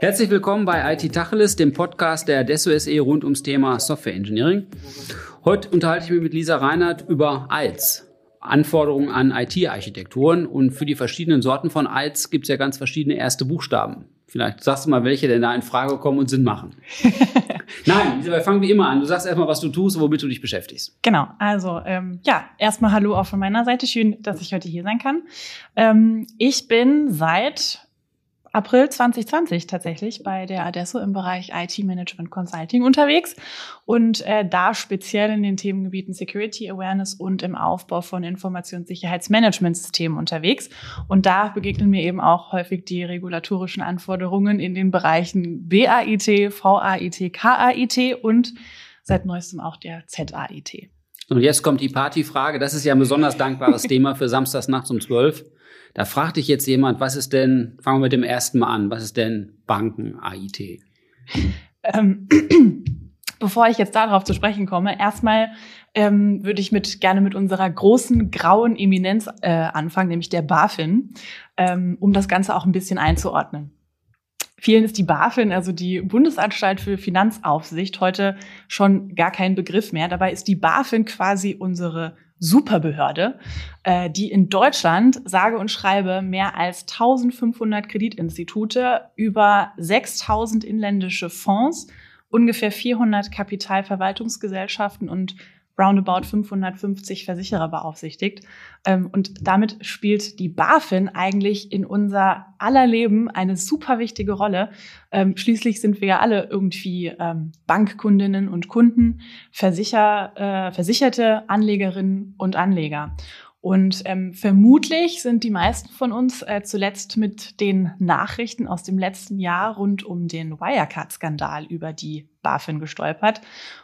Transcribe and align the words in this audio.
Herzlich 0.00 0.30
willkommen 0.30 0.64
bei 0.66 0.92
IT 0.92 1.12
Tacheles, 1.12 1.56
dem 1.56 1.72
Podcast 1.72 2.28
der 2.28 2.40
Adesso 2.40 2.70
SE 2.78 3.00
rund 3.00 3.24
ums 3.24 3.42
Thema 3.42 3.80
Software 3.80 4.14
Engineering. 4.14 4.66
Heute 5.44 5.70
unterhalte 5.70 6.04
ich 6.04 6.10
mich 6.12 6.22
mit 6.22 6.32
Lisa 6.32 6.58
Reinhardt 6.58 7.04
über 7.08 7.48
ILS, 7.50 8.06
Anforderungen 8.38 9.08
an 9.08 9.32
IT-Architekturen. 9.32 10.46
Und 10.46 10.70
für 10.70 10.86
die 10.86 10.94
verschiedenen 10.94 11.42
Sorten 11.42 11.70
von 11.70 11.88
ILS 11.92 12.30
gibt 12.30 12.44
es 12.44 12.48
ja 12.48 12.56
ganz 12.56 12.78
verschiedene 12.78 13.16
erste 13.16 13.44
Buchstaben. 13.44 14.04
Vielleicht 14.28 14.62
sagst 14.62 14.86
du 14.86 14.90
mal, 14.90 15.02
welche 15.02 15.26
denn 15.26 15.42
da 15.42 15.52
in 15.56 15.62
Frage 15.62 15.98
kommen 15.98 16.18
und 16.20 16.30
Sinn 16.30 16.44
machen. 16.44 16.76
Nein, 17.88 18.22
wir 18.22 18.40
fangen 18.42 18.60
wie 18.60 18.70
immer 18.70 18.88
an. 18.88 19.00
Du 19.00 19.06
sagst 19.06 19.26
erstmal, 19.26 19.48
was 19.48 19.60
du 19.60 19.70
tust, 19.70 19.98
womit 19.98 20.22
du 20.22 20.28
dich 20.28 20.42
beschäftigst. 20.42 20.98
Genau, 21.02 21.28
also 21.38 21.80
ähm, 21.86 22.20
ja, 22.22 22.44
erstmal 22.58 22.92
Hallo 22.92 23.16
auch 23.16 23.26
von 23.26 23.38
meiner 23.38 23.64
Seite. 23.64 23.86
Schön, 23.86 24.16
dass 24.20 24.42
ich 24.42 24.52
heute 24.52 24.68
hier 24.68 24.82
sein 24.82 24.98
kann. 24.98 25.22
Ähm, 25.74 26.26
ich 26.36 26.68
bin 26.68 27.10
seit 27.10 27.87
April 28.52 28.88
2020 28.88 29.66
tatsächlich 29.66 30.22
bei 30.22 30.46
der 30.46 30.64
Adesso 30.64 30.98
im 30.98 31.12
Bereich 31.12 31.52
IT 31.54 31.78
Management 31.84 32.30
Consulting 32.30 32.82
unterwegs 32.82 33.36
und 33.84 34.24
äh, 34.26 34.48
da 34.48 34.74
speziell 34.74 35.30
in 35.30 35.42
den 35.42 35.56
Themengebieten 35.56 36.14
Security 36.14 36.70
Awareness 36.70 37.14
und 37.14 37.42
im 37.42 37.54
Aufbau 37.54 38.00
von 38.00 38.24
Informationssicherheitsmanagementsystemen 38.24 40.18
unterwegs. 40.18 40.68
Und 41.08 41.26
da 41.26 41.48
begegnen 41.48 41.90
mir 41.90 42.02
eben 42.02 42.20
auch 42.20 42.52
häufig 42.52 42.84
die 42.84 43.04
regulatorischen 43.04 43.82
Anforderungen 43.82 44.60
in 44.60 44.74
den 44.74 44.90
Bereichen 44.90 45.68
BAIT, 45.68 46.26
VAIT, 46.62 47.32
KAIT 47.32 48.22
und 48.22 48.54
seit 49.02 49.26
neuestem 49.26 49.60
auch 49.60 49.76
der 49.76 50.06
ZAIT. 50.06 50.90
Und 51.28 51.42
jetzt 51.42 51.62
kommt 51.62 51.80
die 51.80 51.88
Partyfrage. 51.88 52.58
Das 52.58 52.72
ist 52.74 52.84
ja 52.84 52.94
ein 52.94 52.98
besonders 52.98 53.36
dankbares 53.36 53.82
Thema 53.88 54.14
für 54.14 54.28
Samstags 54.28 54.68
nachts 54.68 54.90
um 54.90 55.00
12. 55.00 55.44
Da 55.94 56.04
fragt 56.04 56.36
dich 56.36 56.48
jetzt 56.48 56.66
jemand, 56.66 57.00
was 57.00 57.16
ist 57.16 57.32
denn, 57.32 57.78
fangen 57.80 57.98
wir 57.98 58.04
mit 58.04 58.12
dem 58.12 58.22
ersten 58.22 58.58
Mal 58.58 58.72
an, 58.72 58.90
was 58.90 59.02
ist 59.02 59.16
denn 59.16 59.58
Banken 59.66 60.18
AIT? 60.20 60.80
Ähm, 61.82 62.28
bevor 63.38 63.68
ich 63.68 63.78
jetzt 63.78 63.94
darauf 63.94 64.24
zu 64.24 64.34
sprechen 64.34 64.66
komme, 64.66 64.98
erstmal 64.98 65.50
ähm, 65.94 66.44
würde 66.44 66.60
ich 66.60 66.72
mit 66.72 67.00
gerne 67.00 67.20
mit 67.20 67.34
unserer 67.34 67.68
großen 67.68 68.30
grauen 68.30 68.76
Eminenz 68.76 69.28
äh, 69.42 69.50
anfangen, 69.50 70.08
nämlich 70.08 70.28
der 70.28 70.42
BaFin, 70.42 71.14
ähm, 71.56 71.96
um 72.00 72.12
das 72.12 72.28
Ganze 72.28 72.54
auch 72.54 72.66
ein 72.66 72.72
bisschen 72.72 72.98
einzuordnen. 72.98 73.72
Vielen 74.60 74.82
ist 74.82 74.98
die 74.98 75.04
BaFin, 75.04 75.52
also 75.52 75.70
die 75.70 76.00
Bundesanstalt 76.00 76.80
für 76.80 76.98
Finanzaufsicht, 76.98 78.00
heute 78.00 78.36
schon 78.66 79.14
gar 79.14 79.30
kein 79.30 79.54
Begriff 79.54 79.92
mehr. 79.92 80.08
Dabei 80.08 80.32
ist 80.32 80.48
die 80.48 80.56
BaFin 80.56 81.04
quasi 81.04 81.54
unsere 81.56 82.16
Superbehörde, 82.40 83.38
äh, 83.82 84.10
die 84.10 84.30
in 84.30 84.48
Deutschland 84.48 85.20
sage 85.24 85.58
und 85.58 85.70
schreibe 85.70 86.22
mehr 86.22 86.56
als 86.56 86.82
1500 86.82 87.88
Kreditinstitute, 87.88 89.10
über 89.16 89.72
6000 89.76 90.64
inländische 90.64 91.30
Fonds, 91.30 91.88
ungefähr 92.30 92.70
400 92.70 93.32
Kapitalverwaltungsgesellschaften 93.32 95.08
und 95.08 95.34
roundabout 95.78 96.24
550 96.24 97.24
Versicherer 97.24 97.68
beaufsichtigt. 97.68 98.44
Ähm, 98.84 99.08
und 99.12 99.46
damit 99.46 99.76
spielt 99.80 100.38
die 100.38 100.48
BaFin 100.48 101.08
eigentlich 101.08 101.72
in 101.72 101.84
unser 101.84 102.46
aller 102.58 102.86
Leben 102.86 103.30
eine 103.30 103.56
super 103.56 103.98
wichtige 103.98 104.32
Rolle. 104.32 104.70
Ähm, 105.12 105.36
schließlich 105.36 105.80
sind 105.80 106.00
wir 106.00 106.08
ja 106.08 106.18
alle 106.18 106.48
irgendwie 106.50 107.06
ähm, 107.18 107.52
Bankkundinnen 107.66 108.48
und 108.48 108.68
Kunden, 108.68 109.20
Versicher, 109.50 110.32
äh, 110.68 110.72
versicherte 110.72 111.48
Anlegerinnen 111.48 112.34
und 112.36 112.56
Anleger. 112.56 113.14
Und 113.60 114.02
ähm, 114.04 114.34
vermutlich 114.34 115.20
sind 115.20 115.42
die 115.42 115.50
meisten 115.50 115.88
von 115.88 116.12
uns 116.12 116.42
äh, 116.42 116.62
zuletzt 116.62 117.16
mit 117.16 117.60
den 117.60 117.90
Nachrichten 117.98 118.68
aus 118.68 118.84
dem 118.84 118.98
letzten 118.98 119.40
Jahr 119.40 119.76
rund 119.76 120.04
um 120.04 120.28
den 120.28 120.60
Wirecard-Skandal 120.60 121.64
über 121.64 121.92
die 121.92 122.28
BaFin 122.42 122.78
gestolpert. 122.78 123.40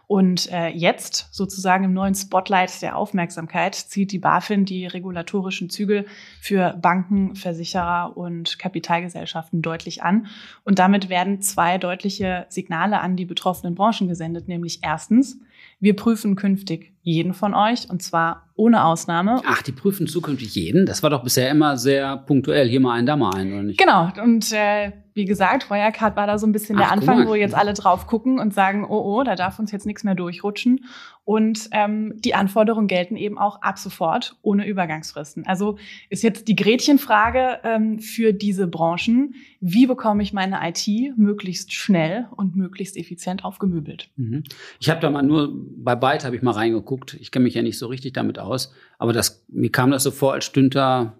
Und 0.07 0.51
äh, 0.53 0.69
jetzt 0.69 1.29
sozusagen 1.33 1.84
im 1.84 1.93
neuen 1.93 2.15
Spotlight 2.15 2.83
der 2.83 2.97
Aufmerksamkeit 2.97 3.75
zieht 3.75 4.13
die 4.13 4.21
BaFin 4.21 4.65
die 4.65 4.87
regulatorischen 4.87 5.71
Zügel 5.71 6.07
für 6.41 6.75
Banken, 6.81 7.34
Versicherer 7.34 8.17
und 8.17 8.61
Kapitalgesellschaften 8.61 9.61
deutlich 9.61 10.05
an. 10.05 10.29
Und 10.63 10.79
damit 10.79 11.09
werden 11.09 11.43
zwei 11.43 11.79
deutliche 11.79 12.47
Signale 12.49 13.01
an 13.01 13.17
die 13.17 13.27
betroffenen 13.27 13.75
Branchen 13.75 14.07
gesendet, 14.07 14.47
nämlich 14.47 14.81
erstens, 14.83 15.41
wir 15.81 15.97
prüfen 15.97 16.37
künftig 16.37 16.95
jeden 17.03 17.35
von 17.35 17.55
euch 17.55 17.91
und 17.91 18.03
zwar 18.03 18.49
ohne 18.57 18.85
Ausnahme. 18.85 19.43
Ach, 19.47 19.62
die 19.62 19.73
prüfen 19.73 20.07
zukünftig 20.07 20.55
jeden? 20.55 20.87
Das 20.87 21.03
war 21.03 21.11
doch 21.11 21.23
bisher 21.23 21.51
immer 21.51 21.77
sehr 21.77 22.17
punktuell. 22.17 22.69
Hier 22.69 22.81
mal 22.81 22.95
ein, 22.95 23.05
da 23.05 23.17
mal 23.17 23.35
ein, 23.35 23.53
oder 23.53 23.62
nicht? 23.62 23.79
Genau. 23.79 24.11
Und 24.23 24.53
äh, 24.53 24.93
wie 25.15 25.25
gesagt, 25.25 25.71
Wirecard 25.71 26.17
war 26.17 26.27
da 26.27 26.39
so 26.39 26.47
ein 26.47 26.53
bisschen 26.53 26.77
Ach, 26.77 26.83
der 26.83 26.93
Anfang, 26.93 27.27
wo 27.27 27.34
jetzt 27.34 27.55
alle 27.55 27.73
drauf 27.73 28.07
gucken 28.07 28.39
und 28.39 28.55
sagen, 28.55 28.84
oh, 28.84 29.19
oh, 29.19 29.23
da 29.25 29.34
darf 29.37 29.59
uns 29.59 29.71
jetzt 29.73 29.87
nichts 29.87 30.05
mehr 30.05 30.15
durchrutschen. 30.15 30.84
Und 31.25 31.69
ähm, 31.73 32.15
die 32.17 32.34
Anforderungen 32.34 32.87
gelten 32.87 33.17
eben 33.17 33.39
auch 33.39 33.63
ab 33.63 33.79
sofort, 33.79 34.37
ohne 34.43 34.67
Übergangsfristen. 34.67 35.47
Also 35.47 35.79
ist 36.11 36.23
jetzt 36.23 36.49
die 36.49 36.57
Gretchenfrage 36.57 37.61
ähm, 37.65 37.99
für 37.99 38.33
diese 38.33 38.67
Branchen, 38.67 39.34
wie 39.61 39.87
bekomme 39.87 40.23
ich 40.23 40.33
meine 40.33 40.61
IT 40.63 40.87
möglichst 41.17 41.73
schnell 41.73 42.27
und 42.37 42.57
möglichst 42.57 42.97
effizient 42.97 43.45
aufgemöbelt? 43.45 44.11
Mhm. 44.17 44.45
Ich 44.81 44.91
habe 44.91 45.01
da 45.01 45.11
mal 45.11 45.23
nur, 45.23 45.55
bei 45.77 45.95
Byte 45.97 46.25
habe 46.25 46.37
ich 46.37 46.43
mal 46.43 46.53
reingeguckt. 46.53 47.15
Ich 47.15 47.31
kenne 47.31 47.45
mich 47.45 47.55
ja 47.55 47.63
nicht 47.63 47.79
so 47.79 47.87
richtig 47.87 48.13
damit 48.13 48.39
aus, 48.39 48.73
aber 48.99 49.13
das, 49.13 49.45
mir 49.49 49.71
kam 49.71 49.91
das 49.91 50.03
so 50.03 50.11
vor, 50.11 50.33
als 50.33 50.45
stünde 50.45 50.71
da 50.71 51.19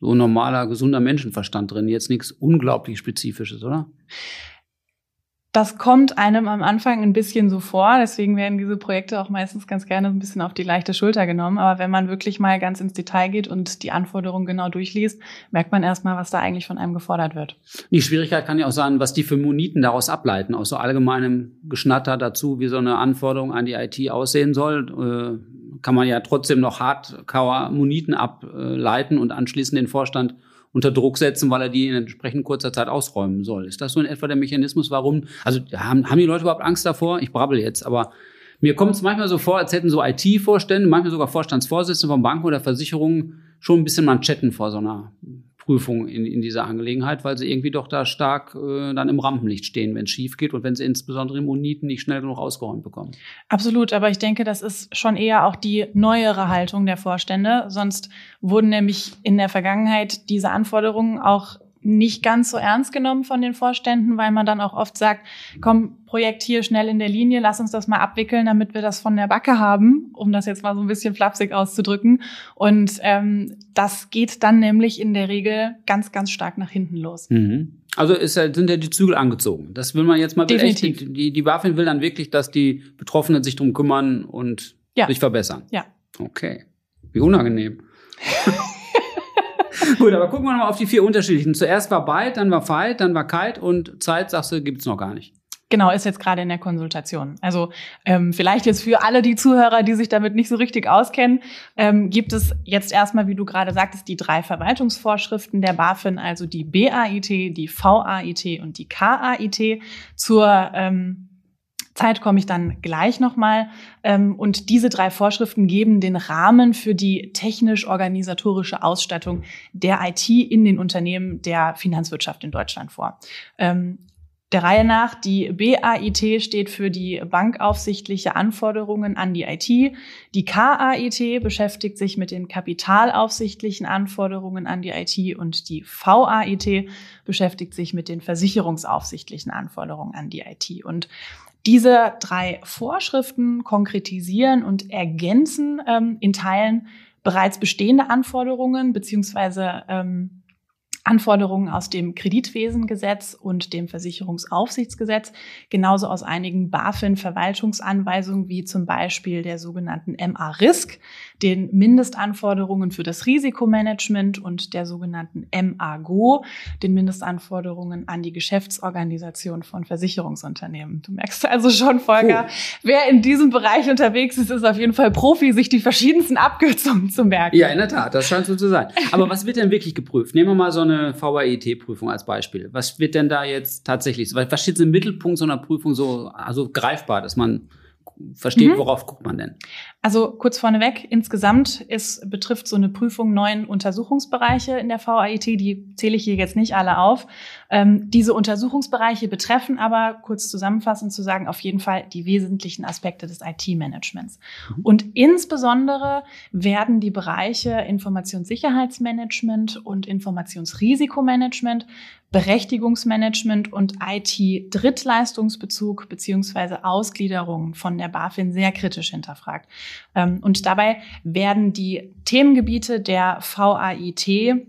so 0.00 0.14
normaler, 0.14 0.66
gesunder 0.66 1.00
Menschenverstand 1.00 1.70
drin. 1.70 1.88
Jetzt 1.88 2.10
nichts 2.10 2.32
unglaublich 2.32 2.98
Spezifisches, 2.98 3.62
oder? 3.62 3.90
Das 5.52 5.76
kommt 5.76 6.16
einem 6.16 6.48
am 6.48 6.62
Anfang 6.62 7.02
ein 7.02 7.12
bisschen 7.12 7.50
so 7.50 7.60
vor, 7.60 7.98
deswegen 8.00 8.38
werden 8.38 8.56
diese 8.56 8.78
Projekte 8.78 9.20
auch 9.20 9.28
meistens 9.28 9.66
ganz 9.66 9.84
gerne 9.84 10.08
ein 10.08 10.18
bisschen 10.18 10.40
auf 10.40 10.54
die 10.54 10.62
leichte 10.62 10.94
Schulter 10.94 11.26
genommen. 11.26 11.58
Aber 11.58 11.78
wenn 11.78 11.90
man 11.90 12.08
wirklich 12.08 12.40
mal 12.40 12.58
ganz 12.58 12.80
ins 12.80 12.94
Detail 12.94 13.28
geht 13.28 13.48
und 13.48 13.82
die 13.82 13.90
Anforderungen 13.90 14.46
genau 14.46 14.70
durchliest, 14.70 15.20
merkt 15.50 15.70
man 15.70 15.82
erstmal, 15.82 16.16
was 16.16 16.30
da 16.30 16.38
eigentlich 16.38 16.66
von 16.66 16.78
einem 16.78 16.94
gefordert 16.94 17.34
wird. 17.34 17.56
Die 17.90 18.00
Schwierigkeit 18.00 18.46
kann 18.46 18.58
ja 18.58 18.66
auch 18.66 18.72
sein, 18.72 18.98
was 18.98 19.12
die 19.12 19.24
für 19.24 19.36
Moniten 19.36 19.82
daraus 19.82 20.08
ableiten, 20.08 20.54
aus 20.54 20.70
so 20.70 20.76
allgemeinem 20.76 21.52
Geschnatter 21.68 22.16
dazu, 22.16 22.58
wie 22.58 22.68
so 22.68 22.78
eine 22.78 22.96
Anforderung 22.96 23.52
an 23.52 23.66
die 23.66 23.74
IT 23.74 24.10
aussehen 24.10 24.54
soll. 24.54 24.88
Äh, 24.88 25.78
kann 25.82 25.94
man 25.94 26.08
ja 26.08 26.20
trotzdem 26.20 26.60
noch 26.60 26.80
Hardcore-Moniten 26.80 28.14
ableiten 28.14 29.18
und 29.18 29.32
anschließend 29.32 29.76
den 29.76 29.88
Vorstand 29.88 30.34
unter 30.72 30.90
Druck 30.90 31.18
setzen, 31.18 31.50
weil 31.50 31.62
er 31.62 31.68
die 31.68 31.88
in 31.88 31.94
entsprechend 31.94 32.44
kurzer 32.44 32.72
Zeit 32.72 32.88
ausräumen 32.88 33.44
soll. 33.44 33.66
Ist 33.66 33.80
das 33.80 33.92
so 33.92 34.00
in 34.00 34.06
etwa 34.06 34.26
der 34.26 34.36
Mechanismus, 34.36 34.90
warum? 34.90 35.24
Also 35.44 35.60
haben, 35.74 36.08
haben 36.08 36.18
die 36.18 36.26
Leute 36.26 36.42
überhaupt 36.42 36.62
Angst 36.62 36.86
davor? 36.86 37.20
Ich 37.20 37.32
brabbel 37.32 37.58
jetzt, 37.58 37.84
aber 37.84 38.12
mir 38.60 38.74
kommt 38.74 38.94
es 38.94 39.02
manchmal 39.02 39.28
so 39.28 39.38
vor, 39.38 39.58
als 39.58 39.72
hätten 39.72 39.90
so 39.90 40.02
IT-Vorstände, 40.02 40.88
manchmal 40.88 41.10
sogar 41.10 41.28
Vorstandsvorsitzende 41.28 42.12
von 42.12 42.22
Banken 42.22 42.46
oder 42.46 42.60
Versicherungen 42.60 43.42
schon 43.58 43.80
ein 43.80 43.84
bisschen 43.84 44.04
Manschetten 44.04 44.52
vor 44.52 44.70
so 44.70 44.78
einer 44.78 45.12
Prüfung 45.64 46.08
in, 46.08 46.26
in 46.26 46.42
dieser 46.42 46.64
Angelegenheit, 46.64 47.24
weil 47.24 47.38
sie 47.38 47.50
irgendwie 47.50 47.70
doch 47.70 47.86
da 47.86 48.04
stark 48.04 48.54
äh, 48.54 48.94
dann 48.94 49.08
im 49.08 49.20
Rampenlicht 49.20 49.64
stehen, 49.64 49.94
wenn 49.94 50.04
es 50.04 50.10
schief 50.10 50.36
geht 50.36 50.54
und 50.54 50.64
wenn 50.64 50.74
sie 50.74 50.84
insbesondere 50.84 51.38
im 51.38 51.48
Uniten 51.48 51.86
nicht 51.86 52.02
schnell 52.02 52.20
genug 52.20 52.38
ausgeräumt 52.38 52.82
bekommen. 52.82 53.12
Absolut, 53.48 53.92
aber 53.92 54.10
ich 54.10 54.18
denke, 54.18 54.44
das 54.44 54.62
ist 54.62 54.96
schon 54.96 55.16
eher 55.16 55.46
auch 55.46 55.54
die 55.54 55.86
neuere 55.94 56.48
Haltung 56.48 56.84
der 56.84 56.96
Vorstände. 56.96 57.66
Sonst 57.68 58.10
wurden 58.40 58.70
nämlich 58.70 59.12
in 59.22 59.38
der 59.38 59.48
Vergangenheit 59.48 60.28
diese 60.28 60.50
Anforderungen 60.50 61.18
auch 61.18 61.60
nicht 61.82 62.22
ganz 62.22 62.50
so 62.50 62.56
ernst 62.56 62.92
genommen 62.92 63.24
von 63.24 63.42
den 63.42 63.54
Vorständen, 63.54 64.16
weil 64.16 64.30
man 64.30 64.46
dann 64.46 64.60
auch 64.60 64.74
oft 64.74 64.96
sagt, 64.96 65.26
komm, 65.60 66.04
Projekt 66.06 66.42
hier 66.42 66.62
schnell 66.62 66.88
in 66.88 66.98
der 66.98 67.08
Linie, 67.08 67.40
lass 67.40 67.58
uns 67.58 67.70
das 67.70 67.88
mal 67.88 67.98
abwickeln, 67.98 68.46
damit 68.46 68.74
wir 68.74 68.82
das 68.82 69.00
von 69.00 69.16
der 69.16 69.28
Backe 69.28 69.58
haben, 69.58 70.10
um 70.12 70.30
das 70.32 70.46
jetzt 70.46 70.62
mal 70.62 70.74
so 70.74 70.80
ein 70.80 70.86
bisschen 70.86 71.14
flapsig 71.14 71.52
auszudrücken. 71.52 72.22
Und 72.54 72.98
ähm, 73.00 73.56
das 73.74 74.10
geht 74.10 74.42
dann 74.42 74.60
nämlich 74.60 75.00
in 75.00 75.14
der 75.14 75.28
Regel 75.28 75.76
ganz, 75.86 76.12
ganz 76.12 76.30
stark 76.30 76.58
nach 76.58 76.70
hinten 76.70 76.96
los. 76.96 77.30
Mhm. 77.30 77.78
Also 77.96 78.14
ist, 78.14 78.34
sind 78.34 78.70
ja 78.70 78.76
die 78.76 78.90
Zügel 78.90 79.14
angezogen. 79.14 79.74
Das 79.74 79.94
will 79.94 80.04
man 80.04 80.18
jetzt 80.18 80.36
mal 80.36 80.46
Definitiv. 80.46 81.02
Echt, 81.02 81.16
die, 81.16 81.32
die 81.32 81.42
BaFin 81.42 81.76
will 81.76 81.84
dann 81.84 82.00
wirklich, 82.00 82.30
dass 82.30 82.50
die 82.50 82.82
Betroffenen 82.96 83.42
sich 83.42 83.56
drum 83.56 83.74
kümmern 83.74 84.24
und 84.24 84.76
ja. 84.96 85.06
sich 85.06 85.18
verbessern. 85.18 85.64
Ja. 85.70 85.86
Okay. 86.18 86.64
Wie 87.12 87.20
unangenehm. 87.20 87.82
Gut, 89.98 90.12
aber 90.12 90.28
gucken 90.28 90.46
wir 90.46 90.56
mal 90.56 90.68
auf 90.68 90.78
die 90.78 90.86
vier 90.86 91.04
unterschiedlichen. 91.04 91.54
Zuerst 91.54 91.90
war 91.90 92.04
Byte, 92.04 92.36
dann 92.36 92.50
war 92.50 92.62
Fight, 92.62 93.00
dann 93.00 93.14
war 93.14 93.26
Kite 93.26 93.60
und 93.60 94.02
Zeit, 94.02 94.30
sagst 94.30 94.52
du, 94.52 94.62
gibt's 94.62 94.86
noch 94.86 94.96
gar 94.96 95.14
nicht. 95.14 95.34
Genau, 95.72 95.90
ist 95.90 96.04
jetzt 96.04 96.20
gerade 96.20 96.42
in 96.42 96.50
der 96.50 96.58
Konsultation. 96.58 97.36
Also 97.40 97.72
ähm, 98.04 98.34
vielleicht 98.34 98.66
jetzt 98.66 98.82
für 98.82 99.02
alle 99.02 99.22
die 99.22 99.36
Zuhörer, 99.36 99.82
die 99.82 99.94
sich 99.94 100.10
damit 100.10 100.34
nicht 100.34 100.50
so 100.50 100.56
richtig 100.56 100.86
auskennen, 100.86 101.40
ähm, 101.78 102.10
gibt 102.10 102.34
es 102.34 102.54
jetzt 102.64 102.92
erstmal, 102.92 103.26
wie 103.26 103.34
du 103.34 103.46
gerade 103.46 103.72
sagtest, 103.72 104.06
die 104.06 104.18
drei 104.18 104.42
Verwaltungsvorschriften 104.42 105.62
der 105.62 105.72
BaFin, 105.72 106.18
also 106.18 106.44
die 106.44 106.64
BAIT, 106.64 107.56
die 107.56 107.70
VAIT 107.74 108.60
und 108.60 108.76
die 108.76 108.86
KAIT 108.86 109.80
zur 110.14 110.72
ähm, 110.74 111.30
Zeit 111.94 112.20
komme 112.20 112.38
ich 112.38 112.46
dann 112.46 112.78
gleich 112.80 113.20
nochmal. 113.20 113.68
Ähm, 114.02 114.34
und 114.34 114.68
diese 114.70 114.88
drei 114.88 115.10
Vorschriften 115.10 115.66
geben 115.66 116.00
den 116.00 116.16
Rahmen 116.16 116.74
für 116.74 116.94
die 116.94 117.32
technisch-organisatorische 117.32 118.82
Ausstattung 118.82 119.42
der 119.72 120.00
IT 120.02 120.28
in 120.28 120.64
den 120.64 120.78
Unternehmen 120.78 121.42
der 121.42 121.74
Finanzwirtschaft 121.74 122.44
in 122.44 122.50
Deutschland 122.50 122.92
vor. 122.92 123.18
Ähm, 123.58 123.98
der 124.52 124.62
Reihe 124.62 124.84
nach, 124.84 125.14
die 125.14 125.50
BAIT 125.50 126.42
steht 126.42 126.68
für 126.68 126.90
die 126.90 127.22
bankaufsichtliche 127.24 128.36
Anforderungen 128.36 129.16
an 129.16 129.32
die 129.32 129.44
IT. 129.44 129.96
Die 130.34 130.44
KAIT 130.44 131.42
beschäftigt 131.42 131.96
sich 131.96 132.18
mit 132.18 132.30
den 132.30 132.48
kapitalaufsichtlichen 132.48 133.86
Anforderungen 133.86 134.66
an 134.66 134.82
die 134.82 134.90
IT 134.90 135.38
und 135.38 135.70
die 135.70 135.86
VAIT 135.86 136.90
beschäftigt 137.24 137.72
sich 137.72 137.94
mit 137.94 138.08
den 138.08 138.20
versicherungsaufsichtlichen 138.20 139.50
Anforderungen 139.50 140.14
an 140.14 140.28
die 140.28 140.40
IT. 140.40 140.84
Und 140.84 141.08
diese 141.66 142.14
drei 142.20 142.60
Vorschriften 142.64 143.64
konkretisieren 143.64 144.64
und 144.64 144.90
ergänzen 144.90 145.80
ähm, 145.86 146.16
in 146.20 146.32
Teilen 146.32 146.88
bereits 147.22 147.58
bestehende 147.58 148.10
Anforderungen 148.10 148.92
beziehungsweise 148.92 149.84
ähm, 149.88 150.42
Anforderungen 151.04 151.68
aus 151.68 151.90
dem 151.90 152.14
Kreditwesengesetz 152.14 153.34
und 153.34 153.72
dem 153.72 153.88
Versicherungsaufsichtsgesetz, 153.88 155.32
genauso 155.68 156.06
aus 156.06 156.22
einigen 156.22 156.70
BaFin-Verwaltungsanweisungen, 156.70 158.48
wie 158.48 158.62
zum 158.62 158.86
Beispiel 158.86 159.42
der 159.42 159.58
sogenannten 159.58 160.12
MA-Risk, 160.12 161.00
den 161.42 161.68
Mindestanforderungen 161.72 162.90
für 162.90 163.02
das 163.02 163.26
Risikomanagement 163.26 164.38
und 164.38 164.72
der 164.74 164.86
sogenannten 164.86 165.46
MA-GO, 165.52 166.44
den 166.82 166.94
Mindestanforderungen 166.94 168.08
an 168.08 168.22
die 168.22 168.32
Geschäftsorganisation 168.32 169.62
von 169.62 169.84
Versicherungsunternehmen. 169.84 171.02
Du 171.04 171.12
merkst 171.12 171.46
also 171.46 171.70
schon, 171.70 172.00
Volker, 172.00 172.46
oh. 172.48 172.52
wer 172.82 173.08
in 173.10 173.22
diesem 173.22 173.50
Bereich 173.50 173.90
unterwegs 173.90 174.38
ist, 174.38 174.50
ist 174.50 174.64
auf 174.64 174.78
jeden 174.78 174.92
Fall 174.92 175.10
Profi, 175.10 175.52
sich 175.52 175.68
die 175.68 175.80
verschiedensten 175.80 176.36
Abkürzungen 176.36 177.10
zu 177.10 177.24
merken. 177.24 177.56
Ja, 177.56 177.68
in 177.68 177.78
der 177.78 177.88
Tat, 177.88 178.14
das 178.14 178.28
scheint 178.28 178.46
so 178.46 178.56
zu 178.56 178.68
sein. 178.68 178.88
Aber 179.10 179.28
was 179.28 179.44
wird 179.44 179.56
denn 179.56 179.70
wirklich 179.70 179.94
geprüft? 179.94 180.34
Nehmen 180.34 180.50
wir 180.50 180.54
mal 180.54 180.72
so 180.72 180.80
eine 180.80 180.92
eine 180.92 181.20
VAET-Prüfung 181.20 182.10
als 182.10 182.24
Beispiel. 182.24 182.68
Was 182.72 182.98
wird 182.98 183.14
denn 183.14 183.28
da 183.28 183.44
jetzt 183.44 183.84
tatsächlich, 183.84 184.34
was 184.34 184.62
steht 184.62 184.78
im 184.80 184.90
Mittelpunkt 184.90 185.38
so 185.38 185.44
einer 185.44 185.58
Prüfung 185.58 185.94
so, 185.94 186.28
also 186.28 186.68
greifbar, 186.68 187.22
dass 187.22 187.36
man 187.36 187.68
versteht, 188.34 188.68
mhm. 188.68 188.78
worauf 188.78 189.06
guckt 189.06 189.24
man 189.24 189.38
denn? 189.38 189.56
Also 190.00 190.32
kurz 190.32 190.58
vorneweg, 190.58 191.06
insgesamt 191.10 191.80
ist, 191.80 192.28
betrifft 192.30 192.68
so 192.68 192.76
eine 192.76 192.88
Prüfung 192.88 193.32
neun 193.32 193.64
Untersuchungsbereiche 193.64 194.78
in 194.78 194.88
der 194.88 195.04
VAIT, 195.04 195.46
die 195.46 195.94
zähle 195.96 196.16
ich 196.16 196.24
hier 196.24 196.34
jetzt 196.34 196.56
nicht 196.56 196.74
alle 196.74 196.98
auf. 196.98 197.26
Ähm, 197.72 198.10
diese 198.10 198.34
Untersuchungsbereiche 198.34 199.28
betreffen 199.28 199.78
aber, 199.78 200.18
kurz 200.20 200.48
zusammenfassend 200.48 201.10
zu 201.10 201.22
sagen, 201.22 201.48
auf 201.48 201.60
jeden 201.60 201.80
Fall 201.80 202.04
die 202.12 202.26
wesentlichen 202.26 202.84
Aspekte 202.84 203.26
des 203.26 203.40
IT-Managements. 203.40 204.38
Mhm. 204.76 204.82
Und 204.82 205.06
insbesondere 205.14 206.22
werden 206.52 207.00
die 207.00 207.10
Bereiche 207.10 207.70
Informationssicherheitsmanagement 207.70 209.86
und 209.86 210.06
Informationsrisikomanagement 210.06 211.86
Berechtigungsmanagement 212.32 213.72
und 213.72 213.94
IT-Drittleistungsbezug 214.04 216.08
beziehungsweise 216.08 216.84
Ausgliederung 216.84 217.74
von 217.74 217.96
der 217.98 218.08
BaFin 218.08 218.52
sehr 218.52 218.72
kritisch 218.72 219.10
hinterfragt. 219.10 219.68
Ähm, 220.14 220.40
und 220.42 220.66
dabei 220.66 221.02
werden 221.24 221.74
die 221.74 222.10
Themengebiete 222.24 223.00
der 223.00 223.38
VAIT 223.40 224.66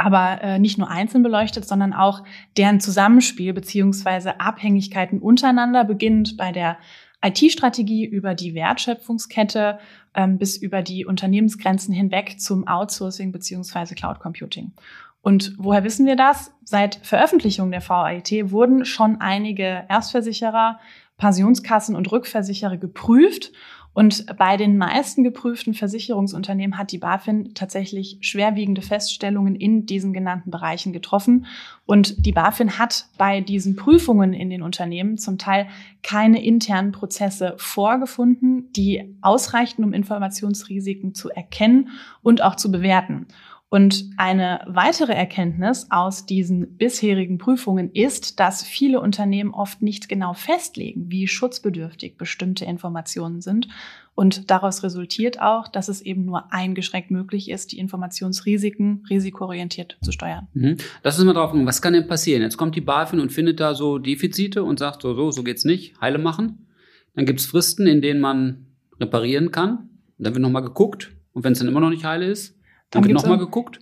aber 0.00 0.42
äh, 0.42 0.58
nicht 0.58 0.78
nur 0.78 0.90
einzeln 0.90 1.22
beleuchtet, 1.22 1.68
sondern 1.68 1.92
auch 1.92 2.24
deren 2.56 2.80
Zusammenspiel 2.80 3.52
beziehungsweise 3.52 4.40
Abhängigkeiten 4.40 5.20
untereinander, 5.20 5.84
beginnend 5.84 6.36
bei 6.38 6.52
der 6.52 6.78
IT-Strategie 7.22 8.06
über 8.06 8.34
die 8.34 8.54
Wertschöpfungskette 8.54 9.78
ähm, 10.14 10.38
bis 10.38 10.56
über 10.56 10.80
die 10.80 11.04
Unternehmensgrenzen 11.04 11.92
hinweg 11.92 12.40
zum 12.40 12.66
Outsourcing 12.66 13.30
beziehungsweise 13.30 13.94
Cloud 13.94 14.20
Computing. 14.20 14.72
Und 15.20 15.54
woher 15.58 15.84
wissen 15.84 16.06
wir 16.06 16.16
das? 16.16 16.50
Seit 16.64 16.94
Veröffentlichung 17.02 17.70
der 17.70 17.86
VAIT 17.86 18.50
wurden 18.50 18.86
schon 18.86 19.20
einige 19.20 19.84
Erstversicherer, 19.90 20.80
Pensionskassen 21.18 21.94
und 21.94 22.10
Rückversicherer 22.10 22.78
geprüft. 22.78 23.52
Und 23.92 24.24
bei 24.36 24.56
den 24.56 24.78
meisten 24.78 25.24
geprüften 25.24 25.74
Versicherungsunternehmen 25.74 26.78
hat 26.78 26.92
die 26.92 26.98
BaFin 26.98 27.54
tatsächlich 27.54 28.18
schwerwiegende 28.20 28.82
Feststellungen 28.82 29.56
in 29.56 29.84
diesen 29.84 30.12
genannten 30.12 30.52
Bereichen 30.52 30.92
getroffen. 30.92 31.46
Und 31.86 32.24
die 32.24 32.30
BaFin 32.30 32.78
hat 32.78 33.06
bei 33.18 33.40
diesen 33.40 33.74
Prüfungen 33.74 34.32
in 34.32 34.48
den 34.48 34.62
Unternehmen 34.62 35.18
zum 35.18 35.38
Teil 35.38 35.66
keine 36.04 36.42
internen 36.44 36.92
Prozesse 36.92 37.54
vorgefunden, 37.56 38.72
die 38.72 39.16
ausreichten, 39.22 39.82
um 39.82 39.92
Informationsrisiken 39.92 41.14
zu 41.14 41.28
erkennen 41.30 41.88
und 42.22 42.42
auch 42.42 42.54
zu 42.54 42.70
bewerten. 42.70 43.26
Und 43.72 44.10
eine 44.16 44.62
weitere 44.66 45.12
Erkenntnis 45.12 45.86
aus 45.90 46.26
diesen 46.26 46.76
bisherigen 46.76 47.38
Prüfungen 47.38 47.92
ist, 47.92 48.40
dass 48.40 48.64
viele 48.64 49.00
Unternehmen 49.00 49.54
oft 49.54 49.80
nicht 49.80 50.08
genau 50.08 50.34
festlegen, 50.34 51.04
wie 51.08 51.28
schutzbedürftig 51.28 52.16
bestimmte 52.16 52.64
Informationen 52.64 53.40
sind. 53.40 53.68
Und 54.16 54.50
daraus 54.50 54.82
resultiert 54.82 55.40
auch, 55.40 55.68
dass 55.68 55.88
es 55.88 56.00
eben 56.00 56.24
nur 56.24 56.52
eingeschränkt 56.52 57.12
möglich 57.12 57.48
ist, 57.48 57.70
die 57.70 57.78
Informationsrisiken 57.78 59.04
risikoorientiert 59.08 59.98
zu 60.02 60.10
steuern. 60.10 60.48
Mhm. 60.52 60.78
Lass 61.04 61.16
uns 61.16 61.26
mal 61.26 61.32
drauf 61.32 61.52
gucken, 61.52 61.64
was 61.64 61.80
kann 61.80 61.92
denn 61.92 62.08
passieren? 62.08 62.42
Jetzt 62.42 62.56
kommt 62.56 62.74
die 62.74 62.80
BaFin 62.80 63.20
und 63.20 63.30
findet 63.30 63.60
da 63.60 63.76
so 63.76 63.98
Defizite 63.98 64.64
und 64.64 64.80
sagt 64.80 65.02
so, 65.02 65.14
so, 65.14 65.30
so 65.30 65.44
geht's 65.44 65.64
nicht, 65.64 65.98
heile 66.00 66.18
machen. 66.18 66.66
Dann 67.14 67.24
gibt's 67.24 67.46
Fristen, 67.46 67.86
in 67.86 68.02
denen 68.02 68.20
man 68.20 68.66
reparieren 69.00 69.52
kann. 69.52 69.90
dann 70.18 70.34
wird 70.34 70.42
nochmal 70.42 70.62
geguckt. 70.62 71.12
Und 71.32 71.44
wenn 71.44 71.52
es 71.52 71.60
dann 71.60 71.68
immer 71.68 71.80
noch 71.80 71.90
nicht 71.90 72.04
heile 72.04 72.26
ist, 72.26 72.59
haben 72.94 73.04
Sie 73.04 73.12
nochmal 73.12 73.38
geguckt? 73.38 73.80